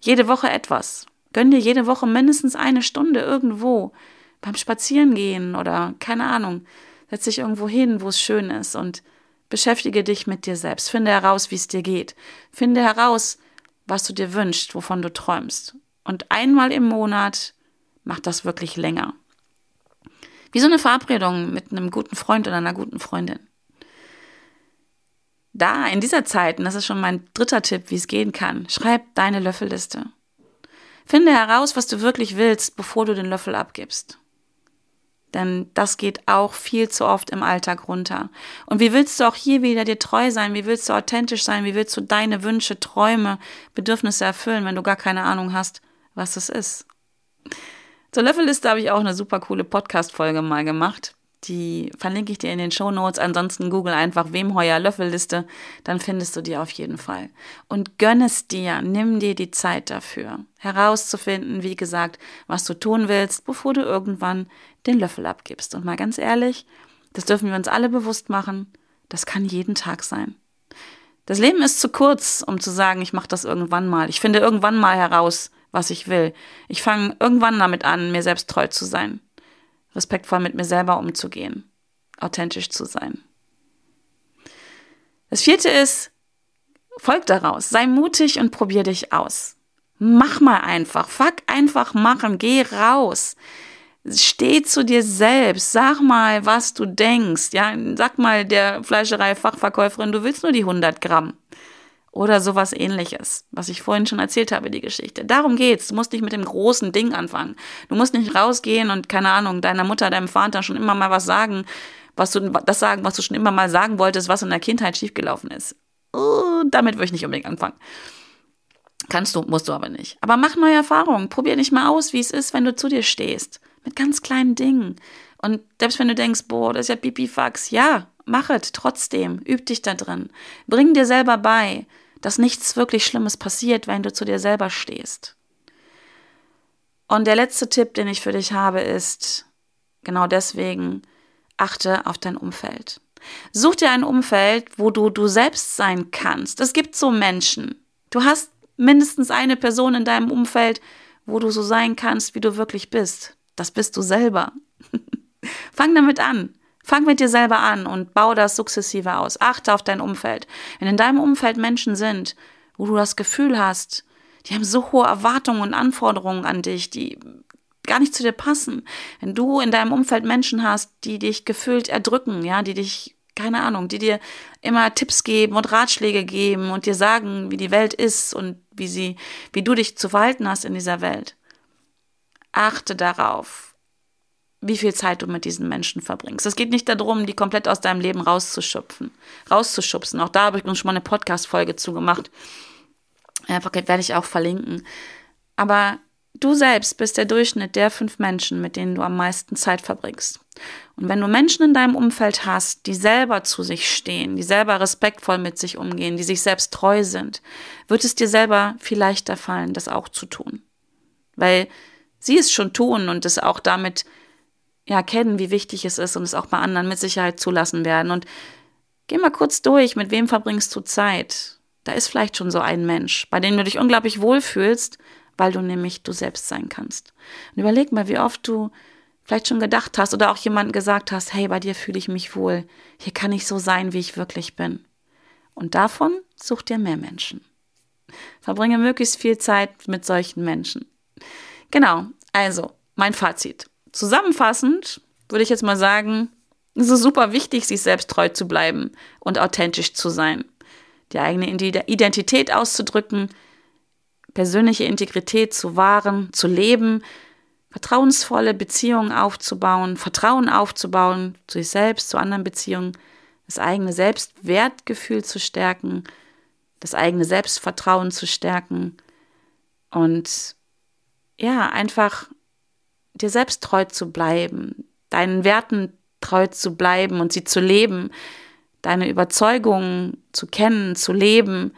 jede 0.00 0.28
Woche 0.28 0.48
etwas. 0.48 1.06
Gönn 1.32 1.50
dir 1.50 1.58
jede 1.58 1.86
Woche 1.86 2.06
mindestens 2.06 2.56
eine 2.56 2.82
Stunde 2.82 3.20
irgendwo 3.20 3.92
beim 4.40 4.54
Spazierengehen 4.54 5.56
oder 5.56 5.94
keine 5.98 6.24
Ahnung. 6.24 6.64
Setz 7.10 7.24
dich 7.24 7.40
irgendwo 7.40 7.68
hin, 7.68 8.00
wo 8.00 8.08
es 8.08 8.20
schön 8.20 8.50
ist 8.50 8.76
und 8.76 9.02
beschäftige 9.48 10.04
dich 10.04 10.26
mit 10.26 10.46
dir 10.46 10.56
selbst. 10.56 10.90
Finde 10.90 11.10
heraus, 11.10 11.50
wie 11.50 11.56
es 11.56 11.68
dir 11.68 11.82
geht. 11.82 12.14
Finde 12.52 12.82
heraus, 12.82 13.38
was 13.86 14.04
du 14.04 14.12
dir 14.12 14.32
wünschst, 14.32 14.74
wovon 14.74 15.02
du 15.02 15.12
träumst. 15.12 15.76
Und 16.04 16.30
einmal 16.30 16.72
im 16.72 16.84
Monat 16.84 17.52
mach 18.04 18.20
das 18.20 18.44
wirklich 18.44 18.76
länger. 18.76 19.14
Wie 20.56 20.60
so 20.60 20.68
eine 20.68 20.78
Verabredung 20.78 21.52
mit 21.52 21.70
einem 21.70 21.90
guten 21.90 22.16
Freund 22.16 22.46
oder 22.46 22.56
einer 22.56 22.72
guten 22.72 22.98
Freundin. 22.98 23.40
Da, 25.52 25.86
in 25.86 26.00
dieser 26.00 26.24
Zeit, 26.24 26.58
und 26.58 26.64
das 26.64 26.74
ist 26.74 26.86
schon 26.86 26.98
mein 26.98 27.28
dritter 27.34 27.60
Tipp, 27.60 27.90
wie 27.90 27.96
es 27.96 28.06
gehen 28.06 28.32
kann, 28.32 28.66
schreib 28.70 29.02
deine 29.14 29.38
Löffelliste. 29.38 30.06
Finde 31.04 31.30
heraus, 31.32 31.76
was 31.76 31.88
du 31.88 32.00
wirklich 32.00 32.38
willst, 32.38 32.74
bevor 32.74 33.04
du 33.04 33.14
den 33.14 33.26
Löffel 33.26 33.54
abgibst. 33.54 34.18
Denn 35.34 35.70
das 35.74 35.98
geht 35.98 36.26
auch 36.26 36.54
viel 36.54 36.88
zu 36.88 37.04
oft 37.04 37.28
im 37.28 37.42
Alltag 37.42 37.86
runter. 37.86 38.30
Und 38.64 38.80
wie 38.80 38.94
willst 38.94 39.20
du 39.20 39.28
auch 39.28 39.34
hier 39.34 39.60
wieder 39.60 39.84
dir 39.84 39.98
treu 39.98 40.30
sein? 40.30 40.54
Wie 40.54 40.64
willst 40.64 40.88
du 40.88 40.94
authentisch 40.94 41.44
sein? 41.44 41.64
Wie 41.64 41.74
willst 41.74 41.94
du 41.98 42.00
deine 42.00 42.42
Wünsche, 42.42 42.80
Träume, 42.80 43.38
Bedürfnisse 43.74 44.24
erfüllen, 44.24 44.64
wenn 44.64 44.76
du 44.76 44.82
gar 44.82 44.96
keine 44.96 45.24
Ahnung 45.24 45.52
hast, 45.52 45.82
was 46.14 46.38
es 46.38 46.48
ist? 46.48 46.86
Zur 48.12 48.22
Löffelliste 48.22 48.68
habe 48.70 48.80
ich 48.80 48.90
auch 48.90 49.00
eine 49.00 49.14
super 49.14 49.40
coole 49.40 49.64
Podcast-Folge 49.64 50.42
mal 50.42 50.64
gemacht. 50.64 51.14
Die 51.44 51.92
verlinke 51.98 52.32
ich 52.32 52.38
dir 52.38 52.52
in 52.52 52.58
den 52.58 52.70
Show 52.70 52.90
Notes. 52.90 53.18
Ansonsten 53.18 53.70
google 53.70 53.92
einfach 53.92 54.32
Wemheuer 54.32 54.78
Löffelliste, 54.78 55.46
dann 55.84 56.00
findest 56.00 56.34
du 56.36 56.40
die 56.40 56.56
auf 56.56 56.70
jeden 56.70 56.98
Fall. 56.98 57.28
Und 57.68 57.98
gönn 57.98 58.22
es 58.22 58.48
dir, 58.48 58.82
nimm 58.82 59.20
dir 59.20 59.34
die 59.34 59.50
Zeit 59.50 59.90
dafür, 59.90 60.40
herauszufinden, 60.58 61.62
wie 61.62 61.76
gesagt, 61.76 62.18
was 62.46 62.64
du 62.64 62.74
tun 62.74 63.08
willst, 63.08 63.44
bevor 63.44 63.74
du 63.74 63.82
irgendwann 63.82 64.48
den 64.86 64.98
Löffel 64.98 65.26
abgibst. 65.26 65.74
Und 65.74 65.84
mal 65.84 65.96
ganz 65.96 66.18
ehrlich, 66.18 66.66
das 67.12 67.26
dürfen 67.26 67.48
wir 67.48 67.56
uns 67.56 67.68
alle 67.68 67.88
bewusst 67.88 68.28
machen, 68.28 68.72
das 69.08 69.26
kann 69.26 69.44
jeden 69.44 69.74
Tag 69.74 70.02
sein. 70.02 70.34
Das 71.26 71.38
Leben 71.38 71.62
ist 71.62 71.80
zu 71.80 71.88
kurz, 71.88 72.44
um 72.46 72.60
zu 72.60 72.70
sagen, 72.70 73.02
ich 73.02 73.12
mache 73.12 73.28
das 73.28 73.44
irgendwann 73.44 73.88
mal. 73.88 74.08
Ich 74.08 74.20
finde 74.20 74.38
irgendwann 74.38 74.76
mal 74.76 74.96
heraus, 74.96 75.50
was 75.76 75.90
ich 75.90 76.08
will. 76.08 76.32
Ich 76.68 76.82
fange 76.82 77.14
irgendwann 77.20 77.58
damit 77.58 77.84
an, 77.84 78.10
mir 78.10 78.22
selbst 78.22 78.48
treu 78.48 78.66
zu 78.66 78.86
sein, 78.86 79.20
respektvoll 79.94 80.40
mit 80.40 80.54
mir 80.54 80.64
selber 80.64 80.98
umzugehen, 80.98 81.70
authentisch 82.18 82.70
zu 82.70 82.86
sein. 82.86 83.22
Das 85.28 85.42
vierte 85.42 85.68
ist, 85.68 86.12
folg 86.96 87.26
daraus, 87.26 87.68
sei 87.68 87.86
mutig 87.86 88.40
und 88.40 88.52
probier 88.52 88.84
dich 88.84 89.12
aus. 89.12 89.56
Mach 89.98 90.40
mal 90.40 90.60
einfach, 90.60 91.08
fuck 91.08 91.36
einfach 91.46 91.92
machen, 91.92 92.38
geh 92.38 92.62
raus. 92.62 93.36
Steh 94.08 94.62
zu 94.62 94.82
dir 94.82 95.02
selbst, 95.02 95.72
sag 95.72 96.00
mal, 96.00 96.46
was 96.46 96.72
du 96.72 96.86
denkst. 96.86 97.48
Ja, 97.52 97.74
sag 97.96 98.18
mal 98.18 98.46
der 98.46 98.82
Fleischerei-Fachverkäuferin, 98.82 100.12
du 100.12 100.22
willst 100.22 100.42
nur 100.42 100.52
die 100.52 100.60
100 100.60 101.02
Gramm. 101.02 101.34
Oder 102.16 102.40
sowas 102.40 102.72
ähnliches, 102.72 103.44
was 103.50 103.68
ich 103.68 103.82
vorhin 103.82 104.06
schon 104.06 104.20
erzählt 104.20 104.50
habe, 104.50 104.70
die 104.70 104.80
Geschichte. 104.80 105.26
Darum 105.26 105.54
geht's. 105.56 105.88
Du 105.88 105.94
musst 105.94 106.12
nicht 106.12 106.22
mit 106.22 106.32
dem 106.32 106.46
großen 106.46 106.90
Ding 106.90 107.12
anfangen. 107.12 107.56
Du 107.90 107.94
musst 107.94 108.14
nicht 108.14 108.34
rausgehen 108.34 108.88
und, 108.88 109.10
keine 109.10 109.32
Ahnung, 109.32 109.60
deiner 109.60 109.84
Mutter, 109.84 110.08
deinem 110.08 110.26
Vater 110.26 110.62
schon 110.62 110.76
immer 110.76 110.94
mal 110.94 111.10
was 111.10 111.26
sagen, 111.26 111.66
was 112.16 112.30
du, 112.30 112.40
das 112.40 112.78
sagen, 112.78 113.04
was 113.04 113.16
du 113.16 113.22
schon 113.22 113.36
immer 113.36 113.50
mal 113.50 113.68
sagen 113.68 113.98
wolltest, 113.98 114.30
was 114.30 114.40
in 114.40 114.48
der 114.48 114.60
Kindheit 114.60 114.96
schiefgelaufen 114.96 115.50
ist. 115.50 115.76
uh, 116.16 116.64
damit 116.70 116.94
würde 116.94 117.04
ich 117.04 117.12
nicht 117.12 117.26
unbedingt 117.26 117.44
anfangen. 117.44 117.74
Kannst 119.10 119.36
du, 119.36 119.42
musst 119.42 119.68
du 119.68 119.74
aber 119.74 119.90
nicht. 119.90 120.16
Aber 120.22 120.38
mach 120.38 120.56
neue 120.56 120.72
Erfahrungen. 120.72 121.28
Probier 121.28 121.56
nicht 121.56 121.70
mal 121.70 121.88
aus, 121.88 122.14
wie 122.14 122.20
es 122.20 122.30
ist, 122.30 122.54
wenn 122.54 122.64
du 122.64 122.74
zu 122.74 122.88
dir 122.88 123.02
stehst. 123.02 123.60
Mit 123.84 123.94
ganz 123.94 124.22
kleinen 124.22 124.54
Dingen. 124.54 124.96
Und 125.36 125.60
selbst 125.78 125.98
wenn 125.98 126.08
du 126.08 126.14
denkst, 126.14 126.44
boah, 126.48 126.72
das 126.72 126.86
ist 126.86 126.88
ja 126.88 126.96
Pipifax, 126.96 127.68
ja, 127.68 128.06
mach 128.24 128.48
es 128.48 128.72
trotzdem. 128.72 129.38
Üb 129.46 129.66
dich 129.66 129.82
da 129.82 129.92
drin. 129.92 130.30
Bring 130.66 130.94
dir 130.94 131.04
selber 131.04 131.36
bei, 131.36 131.84
dass 132.20 132.38
nichts 132.38 132.76
wirklich 132.76 133.04
Schlimmes 133.04 133.36
passiert, 133.36 133.86
wenn 133.86 134.02
du 134.02 134.12
zu 134.12 134.24
dir 134.24 134.38
selber 134.38 134.70
stehst. 134.70 135.36
Und 137.08 137.26
der 137.26 137.36
letzte 137.36 137.68
Tipp, 137.68 137.94
den 137.94 138.08
ich 138.08 138.20
für 138.20 138.32
dich 138.32 138.52
habe, 138.52 138.80
ist 138.80 139.46
genau 140.02 140.26
deswegen, 140.26 141.02
achte 141.56 142.06
auf 142.06 142.18
dein 142.18 142.36
Umfeld. 142.36 143.00
Such 143.52 143.76
dir 143.76 143.90
ein 143.90 144.04
Umfeld, 144.04 144.78
wo 144.78 144.90
du 144.90 145.10
du 145.10 145.26
selbst 145.26 145.76
sein 145.76 146.10
kannst. 146.10 146.60
Es 146.60 146.72
gibt 146.72 146.94
so 146.96 147.10
Menschen. 147.10 147.74
Du 148.10 148.24
hast 148.24 148.50
mindestens 148.76 149.30
eine 149.30 149.56
Person 149.56 149.94
in 149.94 150.04
deinem 150.04 150.30
Umfeld, 150.30 150.80
wo 151.24 151.38
du 151.38 151.50
so 151.50 151.62
sein 151.62 151.96
kannst, 151.96 152.34
wie 152.34 152.40
du 152.40 152.56
wirklich 152.56 152.90
bist. 152.90 153.36
Das 153.56 153.70
bist 153.70 153.96
du 153.96 154.02
selber. 154.02 154.52
Fang 155.72 155.94
damit 155.94 156.20
an. 156.20 156.54
Fang 156.86 157.02
mit 157.02 157.18
dir 157.18 157.28
selber 157.28 157.58
an 157.58 157.84
und 157.84 158.14
bau 158.14 158.32
das 158.34 158.54
sukzessive 158.54 159.16
aus. 159.16 159.40
Achte 159.40 159.74
auf 159.74 159.82
dein 159.82 160.00
Umfeld. 160.00 160.46
Wenn 160.78 160.86
in 160.86 160.96
deinem 160.96 161.18
Umfeld 161.18 161.56
Menschen 161.56 161.96
sind, 161.96 162.36
wo 162.76 162.86
du 162.86 162.94
das 162.94 163.16
Gefühl 163.16 163.58
hast, 163.58 164.04
die 164.46 164.54
haben 164.54 164.62
so 164.62 164.92
hohe 164.92 165.04
Erwartungen 165.04 165.62
und 165.62 165.74
Anforderungen 165.74 166.44
an 166.44 166.62
dich, 166.62 166.88
die 166.88 167.18
gar 167.88 167.98
nicht 167.98 168.14
zu 168.14 168.22
dir 168.22 168.30
passen. 168.30 168.86
Wenn 169.18 169.34
du 169.34 169.58
in 169.58 169.72
deinem 169.72 169.92
Umfeld 169.92 170.24
Menschen 170.24 170.62
hast, 170.62 170.92
die 171.02 171.18
dich 171.18 171.44
gefühlt 171.44 171.88
erdrücken, 171.88 172.44
ja, 172.44 172.62
die 172.62 172.74
dich 172.74 173.16
keine 173.34 173.62
Ahnung, 173.64 173.88
die 173.88 173.98
dir 173.98 174.20
immer 174.60 174.94
Tipps 174.94 175.24
geben 175.24 175.56
und 175.56 175.72
Ratschläge 175.72 176.24
geben 176.24 176.70
und 176.70 176.86
dir 176.86 176.94
sagen, 176.94 177.50
wie 177.50 177.56
die 177.56 177.72
Welt 177.72 177.94
ist 177.94 178.32
und 178.32 178.62
wie 178.70 178.86
sie, 178.86 179.16
wie 179.52 179.62
du 179.62 179.74
dich 179.74 179.98
zu 179.98 180.08
verhalten 180.08 180.48
hast 180.48 180.64
in 180.64 180.74
dieser 180.74 181.00
Welt. 181.00 181.36
Achte 182.52 182.94
darauf, 182.94 183.74
wie 184.68 184.76
viel 184.76 184.94
Zeit 184.94 185.22
du 185.22 185.26
mit 185.26 185.44
diesen 185.44 185.68
Menschen 185.68 186.02
verbringst. 186.02 186.46
Es 186.46 186.56
geht 186.56 186.70
nicht 186.70 186.88
darum, 186.88 187.26
die 187.26 187.34
komplett 187.34 187.68
aus 187.68 187.80
deinem 187.80 188.00
Leben 188.00 188.20
rauszuschupfen, 188.20 189.10
rauszuschubsen. 189.50 190.20
Auch 190.20 190.28
da 190.28 190.44
habe 190.44 190.58
ich 190.58 190.64
uns 190.64 190.78
schon 190.78 190.88
mal 190.88 190.92
eine 190.92 191.00
Podcast-Folge 191.00 191.76
zugemacht. 191.76 192.30
Einfach 193.48 193.72
werde 193.74 194.00
ich 194.00 194.14
auch 194.14 194.24
verlinken. 194.24 194.86
Aber 195.56 195.98
Du 196.40 196.54
selbst 196.54 196.98
bist 196.98 197.16
der 197.16 197.24
Durchschnitt 197.24 197.76
der 197.76 197.90
fünf 197.90 198.18
Menschen, 198.18 198.60
mit 198.60 198.76
denen 198.76 198.94
du 198.94 199.02
am 199.02 199.16
meisten 199.16 199.56
Zeit 199.56 199.80
verbringst. 199.80 200.40
Und 200.96 201.08
wenn 201.08 201.20
du 201.20 201.28
Menschen 201.28 201.64
in 201.64 201.74
deinem 201.74 201.96
Umfeld 201.96 202.44
hast, 202.44 202.86
die 202.86 202.94
selber 202.94 203.44
zu 203.44 203.62
sich 203.62 203.90
stehen, 203.94 204.36
die 204.36 204.42
selber 204.42 204.80
respektvoll 204.80 205.38
mit 205.38 205.58
sich 205.58 205.78
umgehen, 205.78 206.16
die 206.16 206.22
sich 206.22 206.42
selbst 206.42 206.72
treu 206.72 207.04
sind, 207.04 207.42
wird 207.88 208.04
es 208.04 208.14
dir 208.14 208.28
selber 208.28 208.74
viel 208.78 208.98
leichter 208.98 209.36
fallen, 209.36 209.72
das 209.72 209.88
auch 209.88 210.08
zu 210.08 210.26
tun. 210.26 210.62
Weil 211.36 211.68
sie 212.18 212.38
es 212.38 212.50
schon 212.50 212.72
tun 212.72 213.08
und 213.08 213.24
es 213.24 213.38
auch 213.38 213.60
damit 213.60 214.04
ja 214.86 215.02
kennen, 215.02 215.38
wie 215.38 215.50
wichtig 215.50 215.84
es 215.84 215.98
ist 215.98 216.16
und 216.16 216.22
es 216.22 216.34
auch 216.34 216.46
bei 216.46 216.58
anderen 216.58 216.88
mit 216.88 216.98
Sicherheit 216.98 217.40
zulassen 217.40 217.84
werden. 217.84 218.10
Und 218.10 218.24
geh 219.08 219.18
mal 219.18 219.30
kurz 219.30 219.62
durch, 219.62 219.96
mit 219.96 220.10
wem 220.10 220.28
verbringst 220.28 220.74
du 220.74 220.80
Zeit? 220.80 221.58
Da 221.84 221.92
ist 221.92 222.08
vielleicht 222.08 222.36
schon 222.36 222.50
so 222.50 222.60
ein 222.60 222.86
Mensch, 222.86 223.28
bei 223.30 223.40
dem 223.40 223.56
du 223.56 223.64
dich 223.64 223.78
unglaublich 223.78 224.20
wohlfühlst, 224.20 224.98
weil 225.36 225.52
du 225.52 225.60
nämlich 225.60 226.02
du 226.02 226.12
selbst 226.12 226.48
sein 226.48 226.68
kannst. 226.68 227.12
Und 227.54 227.62
überleg 227.62 227.92
mal, 227.92 228.08
wie 228.08 228.18
oft 228.18 228.46
du 228.46 228.70
vielleicht 229.24 229.48
schon 229.48 229.60
gedacht 229.60 229.98
hast 229.98 230.14
oder 230.14 230.30
auch 230.30 230.36
jemand 230.36 230.72
gesagt 230.72 231.12
hast, 231.12 231.34
hey, 231.34 231.48
bei 231.48 231.60
dir 231.60 231.74
fühle 231.74 231.98
ich 231.98 232.08
mich 232.08 232.36
wohl, 232.36 232.66
hier 232.98 233.12
kann 233.12 233.32
ich 233.32 233.46
so 233.46 233.58
sein, 233.58 233.92
wie 233.92 233.98
ich 233.98 234.16
wirklich 234.16 234.56
bin. 234.56 234.84
Und 235.54 235.74
davon 235.74 236.20
such 236.36 236.62
dir 236.62 236.78
mehr 236.78 236.96
Menschen. 236.96 237.44
Verbringe 238.40 238.78
möglichst 238.78 239.16
viel 239.16 239.36
Zeit 239.38 239.88
mit 239.88 240.04
solchen 240.04 240.44
Menschen. 240.44 240.86
Genau, 241.70 242.06
also 242.32 242.72
mein 242.94 243.12
Fazit. 243.12 243.66
Zusammenfassend 243.96 245.00
würde 245.30 245.42
ich 245.42 245.48
jetzt 245.48 245.62
mal 245.62 245.78
sagen, 245.78 246.28
es 246.74 246.90
ist 246.90 247.00
super 247.00 247.32
wichtig, 247.32 247.66
sich 247.66 247.80
selbst 247.80 248.10
treu 248.10 248.28
zu 248.28 248.46
bleiben 248.46 248.92
und 249.20 249.38
authentisch 249.38 249.94
zu 249.94 250.10
sein. 250.10 250.44
Die 251.12 251.18
eigene 251.18 251.48
Identität 251.48 252.52
auszudrücken, 252.52 253.30
persönliche 254.34 254.84
Integrität 254.84 255.54
zu 255.54 255.76
wahren, 255.76 256.28
zu 256.34 256.46
leben, 256.46 257.02
vertrauensvolle 257.70 258.52
Beziehungen 258.52 259.12
aufzubauen, 259.12 259.96
Vertrauen 259.96 260.50
aufzubauen 260.50 261.38
zu 261.46 261.56
sich 261.60 261.70
selbst, 261.70 262.10
zu 262.10 262.18
anderen 262.18 262.44
Beziehungen, 262.44 262.92
das 263.46 263.58
eigene 263.58 263.94
Selbstwertgefühl 263.94 265.24
zu 265.24 265.40
stärken, 265.40 266.04
das 266.80 266.94
eigene 266.94 267.24
Selbstvertrauen 267.24 268.10
zu 268.10 268.26
stärken 268.26 268.98
und 269.90 270.54
ja, 271.38 271.70
einfach 271.70 272.28
dir 273.16 273.30
selbst 273.30 273.62
treu 273.62 273.84
zu 273.84 274.10
bleiben, 274.12 274.84
deinen 275.10 275.44
Werten 275.44 275.92
treu 276.20 276.46
zu 276.46 276.76
bleiben 276.76 277.20
und 277.20 277.32
sie 277.32 277.44
zu 277.44 277.60
leben, 277.60 278.10
deine 278.82 279.08
Überzeugungen 279.08 280.22
zu 280.32 280.46
kennen, 280.46 280.96
zu 280.96 281.12
leben, 281.12 281.72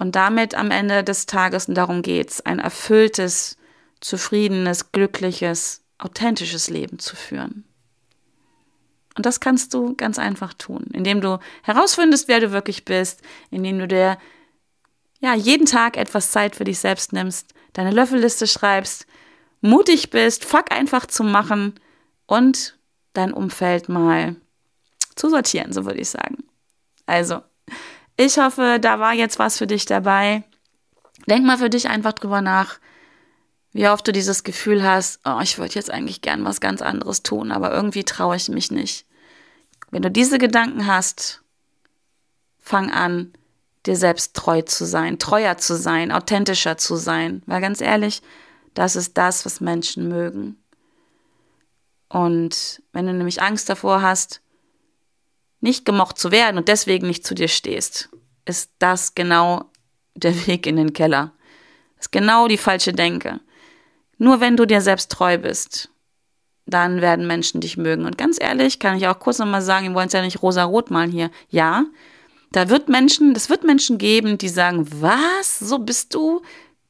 und 0.00 0.16
damit 0.16 0.54
am 0.54 0.70
Ende 0.70 1.04
des 1.04 1.26
Tages, 1.26 1.68
und 1.68 1.74
darum 1.74 2.00
geht's, 2.00 2.40
ein 2.40 2.58
erfülltes, 2.58 3.58
zufriedenes, 4.00 4.92
glückliches, 4.92 5.82
authentisches 5.98 6.70
Leben 6.70 6.98
zu 6.98 7.16
führen. 7.16 7.64
Und 9.14 9.26
das 9.26 9.40
kannst 9.40 9.74
du 9.74 9.94
ganz 9.96 10.18
einfach 10.18 10.54
tun, 10.54 10.86
indem 10.94 11.20
du 11.20 11.38
herausfindest, 11.62 12.28
wer 12.28 12.40
du 12.40 12.50
wirklich 12.50 12.86
bist, 12.86 13.20
indem 13.50 13.78
du 13.78 13.86
dir 13.86 14.16
ja 15.20 15.34
jeden 15.34 15.66
Tag 15.66 15.98
etwas 15.98 16.30
Zeit 16.30 16.56
für 16.56 16.64
dich 16.64 16.78
selbst 16.78 17.12
nimmst, 17.12 17.52
deine 17.74 17.90
Löffelliste 17.90 18.46
schreibst, 18.46 19.06
mutig 19.60 20.10
bist, 20.10 20.44
fuck 20.44 20.72
einfach 20.72 21.06
zu 21.06 21.22
machen 21.22 21.74
und 22.26 22.78
dein 23.12 23.32
Umfeld 23.32 23.88
mal 23.88 24.36
zu 25.16 25.28
sortieren, 25.28 25.72
so 25.72 25.84
würde 25.84 26.00
ich 26.00 26.10
sagen. 26.10 26.44
Also, 27.06 27.42
ich 28.16 28.38
hoffe, 28.38 28.78
da 28.80 29.00
war 29.00 29.14
jetzt 29.14 29.38
was 29.38 29.58
für 29.58 29.66
dich 29.66 29.84
dabei. 29.84 30.44
Denk 31.26 31.44
mal 31.44 31.58
für 31.58 31.70
dich 31.70 31.88
einfach 31.88 32.12
drüber 32.12 32.40
nach, 32.40 32.78
wie 33.72 33.88
oft 33.88 34.06
du 34.06 34.12
dieses 34.12 34.42
Gefühl 34.42 34.82
hast, 34.82 35.20
oh, 35.24 35.38
ich 35.42 35.58
würde 35.58 35.74
jetzt 35.74 35.90
eigentlich 35.90 36.22
gern 36.22 36.44
was 36.44 36.60
ganz 36.60 36.82
anderes 36.82 37.22
tun, 37.22 37.52
aber 37.52 37.72
irgendwie 37.72 38.04
traue 38.04 38.36
ich 38.36 38.48
mich 38.48 38.70
nicht. 38.70 39.06
Wenn 39.90 40.02
du 40.02 40.10
diese 40.10 40.38
Gedanken 40.38 40.86
hast, 40.86 41.42
fang 42.58 42.90
an, 42.90 43.32
dir 43.86 43.96
selbst 43.96 44.34
treu 44.34 44.62
zu 44.62 44.84
sein, 44.84 45.18
treuer 45.18 45.56
zu 45.56 45.76
sein, 45.76 46.12
authentischer 46.12 46.76
zu 46.76 46.96
sein. 46.96 47.42
Weil 47.46 47.60
ganz 47.60 47.80
ehrlich, 47.80 48.22
das 48.74 48.96
ist 48.96 49.16
das, 49.16 49.44
was 49.44 49.60
Menschen 49.60 50.08
mögen. 50.08 50.56
Und 52.08 52.82
wenn 52.92 53.06
du 53.06 53.12
nämlich 53.12 53.42
Angst 53.42 53.68
davor 53.68 54.02
hast, 54.02 54.40
nicht 55.60 55.84
gemocht 55.84 56.18
zu 56.18 56.30
werden 56.30 56.56
und 56.58 56.68
deswegen 56.68 57.06
nicht 57.06 57.26
zu 57.26 57.34
dir 57.34 57.48
stehst, 57.48 58.08
ist 58.46 58.72
das 58.78 59.14
genau 59.14 59.70
der 60.14 60.46
Weg 60.46 60.66
in 60.66 60.76
den 60.76 60.92
Keller. 60.92 61.32
Das 61.96 62.06
ist 62.06 62.12
genau 62.12 62.48
die 62.48 62.56
falsche 62.56 62.92
Denke. 62.92 63.40
Nur 64.18 64.40
wenn 64.40 64.56
du 64.56 64.66
dir 64.66 64.80
selbst 64.80 65.10
treu 65.12 65.38
bist, 65.38 65.90
dann 66.66 67.00
werden 67.00 67.26
Menschen 67.26 67.60
dich 67.60 67.76
mögen. 67.76 68.06
Und 68.06 68.18
ganz 68.18 68.38
ehrlich, 68.40 68.78
kann 68.78 68.96
ich 68.96 69.06
auch 69.06 69.18
kurz 69.18 69.38
nochmal 69.38 69.62
sagen, 69.62 69.88
wir 69.88 69.94
wollen 69.94 70.06
es 70.06 70.12
ja 70.12 70.22
nicht 70.22 70.42
rosa-rot 70.42 70.90
malen 70.90 71.10
hier. 71.10 71.30
Ja, 71.48 71.84
da 72.52 72.68
wird 72.68 72.88
Menschen, 72.88 73.34
das 73.34 73.48
wird 73.48 73.64
Menschen 73.64 73.98
geben, 73.98 74.38
die 74.38 74.48
sagen, 74.48 74.86
was, 75.00 75.58
so 75.58 75.78
bist 75.78 76.14
du? 76.14 76.42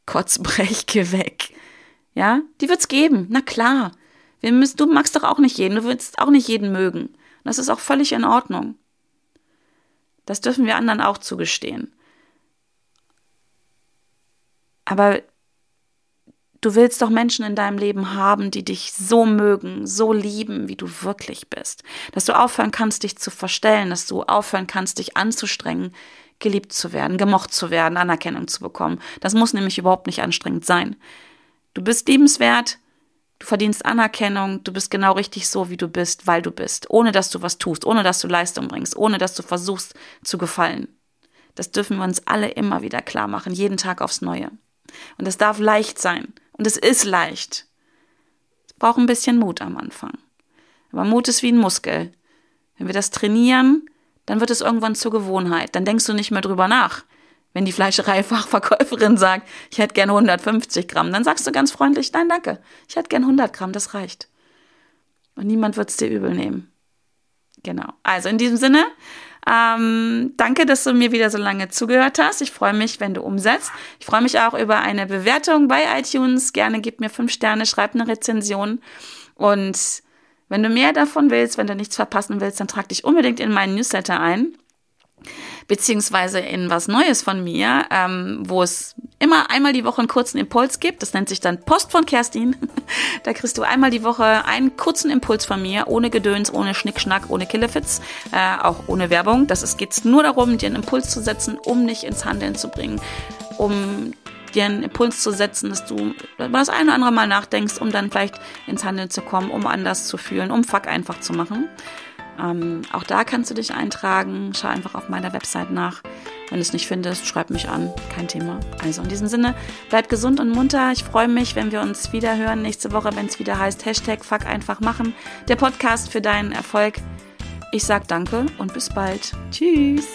Kotzbrech, 0.06 0.86
geh 0.86 1.12
weg. 1.12 1.52
Ja, 2.14 2.42
die 2.60 2.68
wird's 2.68 2.88
geben. 2.88 3.26
Na 3.30 3.40
klar. 3.40 3.92
Wir 4.40 4.52
müssen, 4.52 4.76
du 4.76 4.86
magst 4.86 5.16
doch 5.16 5.22
auch 5.22 5.38
nicht 5.38 5.58
jeden, 5.58 5.76
du 5.76 5.84
willst 5.84 6.18
auch 6.18 6.30
nicht 6.30 6.48
jeden 6.48 6.72
mögen. 6.72 7.14
Das 7.44 7.58
ist 7.58 7.68
auch 7.68 7.80
völlig 7.80 8.12
in 8.12 8.24
Ordnung. 8.24 8.76
Das 10.26 10.40
dürfen 10.40 10.66
wir 10.66 10.76
anderen 10.76 11.00
auch 11.00 11.18
zugestehen. 11.18 11.92
Aber 14.84 15.22
du 16.60 16.74
willst 16.74 17.00
doch 17.00 17.10
Menschen 17.10 17.44
in 17.44 17.54
deinem 17.54 17.78
Leben 17.78 18.14
haben, 18.14 18.50
die 18.50 18.64
dich 18.64 18.92
so 18.92 19.24
mögen, 19.24 19.86
so 19.86 20.12
lieben, 20.12 20.68
wie 20.68 20.76
du 20.76 20.88
wirklich 21.02 21.48
bist. 21.48 21.82
Dass 22.12 22.24
du 22.24 22.38
aufhören 22.38 22.70
kannst, 22.70 23.02
dich 23.02 23.16
zu 23.16 23.30
verstellen, 23.30 23.90
dass 23.90 24.06
du 24.06 24.22
aufhören 24.22 24.66
kannst, 24.66 24.98
dich 24.98 25.16
anzustrengen, 25.16 25.94
geliebt 26.38 26.72
zu 26.72 26.92
werden, 26.92 27.18
gemocht 27.18 27.52
zu 27.52 27.70
werden, 27.70 27.96
Anerkennung 27.96 28.48
zu 28.48 28.60
bekommen. 28.60 29.00
Das 29.20 29.34
muss 29.34 29.52
nämlich 29.52 29.78
überhaupt 29.78 30.06
nicht 30.06 30.22
anstrengend 30.22 30.64
sein. 30.64 30.96
Du 31.74 31.82
bist 31.82 32.08
liebenswert, 32.08 32.78
Du 33.40 33.46
verdienst 33.46 33.86
Anerkennung, 33.86 34.62
du 34.64 34.72
bist 34.72 34.90
genau 34.90 35.12
richtig 35.12 35.48
so, 35.48 35.70
wie 35.70 35.78
du 35.78 35.88
bist, 35.88 36.26
weil 36.26 36.42
du 36.42 36.50
bist, 36.50 36.90
ohne 36.90 37.10
dass 37.10 37.30
du 37.30 37.40
was 37.40 37.56
tust, 37.56 37.86
ohne 37.86 38.02
dass 38.02 38.20
du 38.20 38.28
Leistung 38.28 38.68
bringst, 38.68 38.94
ohne 38.94 39.16
dass 39.16 39.34
du 39.34 39.42
versuchst 39.42 39.94
zu 40.22 40.36
gefallen. 40.36 40.88
Das 41.54 41.70
dürfen 41.70 41.96
wir 41.96 42.04
uns 42.04 42.26
alle 42.26 42.48
immer 42.48 42.82
wieder 42.82 43.00
klar 43.00 43.28
machen, 43.28 43.54
jeden 43.54 43.78
Tag 43.78 44.02
aufs 44.02 44.20
Neue. 44.20 44.50
Und 45.16 45.26
es 45.26 45.38
darf 45.38 45.58
leicht 45.58 45.98
sein. 45.98 46.34
Und 46.52 46.66
es 46.66 46.76
ist 46.76 47.04
leicht. 47.04 47.66
Es 48.66 48.74
braucht 48.74 48.98
ein 48.98 49.06
bisschen 49.06 49.38
Mut 49.38 49.62
am 49.62 49.78
Anfang. 49.78 50.18
Aber 50.92 51.04
Mut 51.04 51.26
ist 51.26 51.42
wie 51.42 51.52
ein 51.52 51.56
Muskel. 51.56 52.12
Wenn 52.76 52.88
wir 52.88 52.94
das 52.94 53.10
trainieren, 53.10 53.86
dann 54.26 54.40
wird 54.40 54.50
es 54.50 54.60
irgendwann 54.60 54.94
zur 54.94 55.12
Gewohnheit. 55.12 55.74
Dann 55.74 55.86
denkst 55.86 56.04
du 56.04 56.12
nicht 56.12 56.30
mehr 56.30 56.42
drüber 56.42 56.68
nach. 56.68 57.04
Wenn 57.52 57.64
die 57.64 57.72
Fleischereifachverkäuferin 57.72 59.16
sagt, 59.16 59.48
ich 59.70 59.78
hätte 59.78 59.94
gerne 59.94 60.12
150 60.12 60.86
Gramm, 60.86 61.12
dann 61.12 61.24
sagst 61.24 61.46
du 61.46 61.52
ganz 61.52 61.72
freundlich, 61.72 62.12
nein, 62.12 62.28
danke, 62.28 62.60
ich 62.88 62.96
hätte 62.96 63.08
gerne 63.08 63.26
100 63.26 63.52
Gramm, 63.52 63.72
das 63.72 63.94
reicht. 63.94 64.28
Und 65.34 65.46
niemand 65.46 65.76
wird 65.76 65.90
es 65.90 65.96
dir 65.96 66.08
übel 66.08 66.34
nehmen. 66.34 66.70
Genau. 67.62 67.92
Also 68.02 68.28
in 68.28 68.38
diesem 68.38 68.56
Sinne, 68.56 68.84
ähm, 69.46 70.34
danke, 70.36 70.66
dass 70.66 70.84
du 70.84 70.92
mir 70.92 71.12
wieder 71.12 71.30
so 71.30 71.38
lange 71.38 71.68
zugehört 71.68 72.18
hast. 72.18 72.40
Ich 72.42 72.52
freue 72.52 72.72
mich, 72.72 73.00
wenn 73.00 73.14
du 73.14 73.22
umsetzt. 73.22 73.72
Ich 73.98 74.06
freue 74.06 74.22
mich 74.22 74.38
auch 74.38 74.54
über 74.54 74.78
eine 74.78 75.06
Bewertung 75.06 75.68
bei 75.68 75.82
iTunes. 75.98 76.52
Gerne 76.52 76.80
gib 76.80 77.00
mir 77.00 77.10
fünf 77.10 77.32
Sterne, 77.32 77.66
schreib 77.66 77.94
eine 77.94 78.06
Rezension. 78.06 78.80
Und 79.34 80.02
wenn 80.48 80.62
du 80.62 80.68
mehr 80.68 80.92
davon 80.92 81.30
willst, 81.30 81.58
wenn 81.58 81.66
du 81.66 81.74
nichts 81.74 81.96
verpassen 81.96 82.40
willst, 82.40 82.60
dann 82.60 82.68
trag 82.68 82.88
dich 82.88 83.04
unbedingt 83.04 83.40
in 83.40 83.52
meinen 83.52 83.74
Newsletter 83.74 84.20
ein 84.20 84.56
beziehungsweise 85.68 86.40
in 86.40 86.70
was 86.70 86.88
Neues 86.88 87.22
von 87.22 87.42
mir, 87.44 87.84
ähm, 87.90 88.42
wo 88.42 88.62
es 88.62 88.94
immer 89.18 89.50
einmal 89.50 89.72
die 89.72 89.84
Woche 89.84 89.98
einen 89.98 90.08
kurzen 90.08 90.38
Impuls 90.38 90.80
gibt. 90.80 91.02
Das 91.02 91.12
nennt 91.12 91.28
sich 91.28 91.40
dann 91.40 91.60
Post 91.62 91.92
von 91.92 92.06
Kerstin. 92.06 92.56
da 93.22 93.32
kriegst 93.32 93.58
du 93.58 93.62
einmal 93.62 93.90
die 93.90 94.02
Woche 94.02 94.44
einen 94.46 94.76
kurzen 94.76 95.10
Impuls 95.10 95.44
von 95.44 95.60
mir, 95.60 95.88
ohne 95.88 96.10
Gedöns, 96.10 96.52
ohne 96.52 96.74
Schnickschnack, 96.74 97.24
ohne 97.28 97.46
Killefits, 97.46 98.00
äh, 98.32 98.62
auch 98.62 98.84
ohne 98.86 99.10
Werbung. 99.10 99.46
Das 99.46 99.62
ist 99.62 99.78
geht's 99.78 100.04
nur 100.04 100.22
darum, 100.22 100.58
dir 100.58 100.66
einen 100.66 100.76
Impuls 100.76 101.10
zu 101.10 101.20
setzen, 101.20 101.58
um 101.58 101.86
dich 101.86 102.04
ins 102.04 102.24
Handeln 102.24 102.54
zu 102.54 102.68
bringen, 102.68 103.00
um 103.58 104.12
dir 104.54 104.64
einen 104.64 104.82
Impuls 104.82 105.22
zu 105.22 105.30
setzen, 105.30 105.70
dass 105.70 105.86
du 105.86 106.14
das 106.38 106.68
eine 106.68 106.84
oder 106.84 106.94
andere 106.94 107.12
Mal 107.12 107.26
nachdenkst, 107.26 107.78
um 107.78 107.92
dann 107.92 108.10
vielleicht 108.10 108.40
ins 108.66 108.84
Handeln 108.84 109.10
zu 109.10 109.22
kommen, 109.22 109.50
um 109.50 109.66
anders 109.66 110.06
zu 110.06 110.16
fühlen, 110.16 110.50
um 110.50 110.64
Fuck 110.64 110.86
einfach 110.86 111.20
zu 111.20 111.32
machen. 111.32 111.68
Ähm, 112.42 112.82
auch 112.92 113.04
da 113.04 113.24
kannst 113.24 113.50
du 113.50 113.54
dich 113.54 113.74
eintragen. 113.74 114.52
Schau 114.54 114.68
einfach 114.68 114.94
auf 114.94 115.08
meiner 115.08 115.32
Website 115.32 115.70
nach. 115.70 116.02
Wenn 116.48 116.58
du 116.58 116.62
es 116.62 116.72
nicht 116.72 116.86
findest, 116.86 117.26
schreib 117.26 117.50
mich 117.50 117.68
an. 117.68 117.92
Kein 118.14 118.28
Thema. 118.28 118.58
Also 118.82 119.02
in 119.02 119.08
diesem 119.08 119.28
Sinne, 119.28 119.54
bleib 119.88 120.08
gesund 120.08 120.40
und 120.40 120.50
munter. 120.50 120.90
Ich 120.92 121.04
freue 121.04 121.28
mich, 121.28 121.54
wenn 121.54 121.72
wir 121.72 121.80
uns 121.80 122.12
wieder 122.12 122.36
hören 122.36 122.62
nächste 122.62 122.92
Woche, 122.92 123.14
wenn 123.14 123.26
es 123.26 123.38
wieder 123.38 123.58
heißt 123.58 123.84
Hashtag 123.84 124.24
Fuck 124.24 124.46
einfach 124.46 124.80
machen. 124.80 125.14
Der 125.48 125.56
Podcast 125.56 126.10
für 126.10 126.20
deinen 126.20 126.52
Erfolg. 126.52 126.94
Ich 127.72 127.84
sag 127.84 128.08
danke 128.08 128.46
und 128.58 128.74
bis 128.74 128.88
bald. 128.88 129.32
Tschüss. 129.50 130.06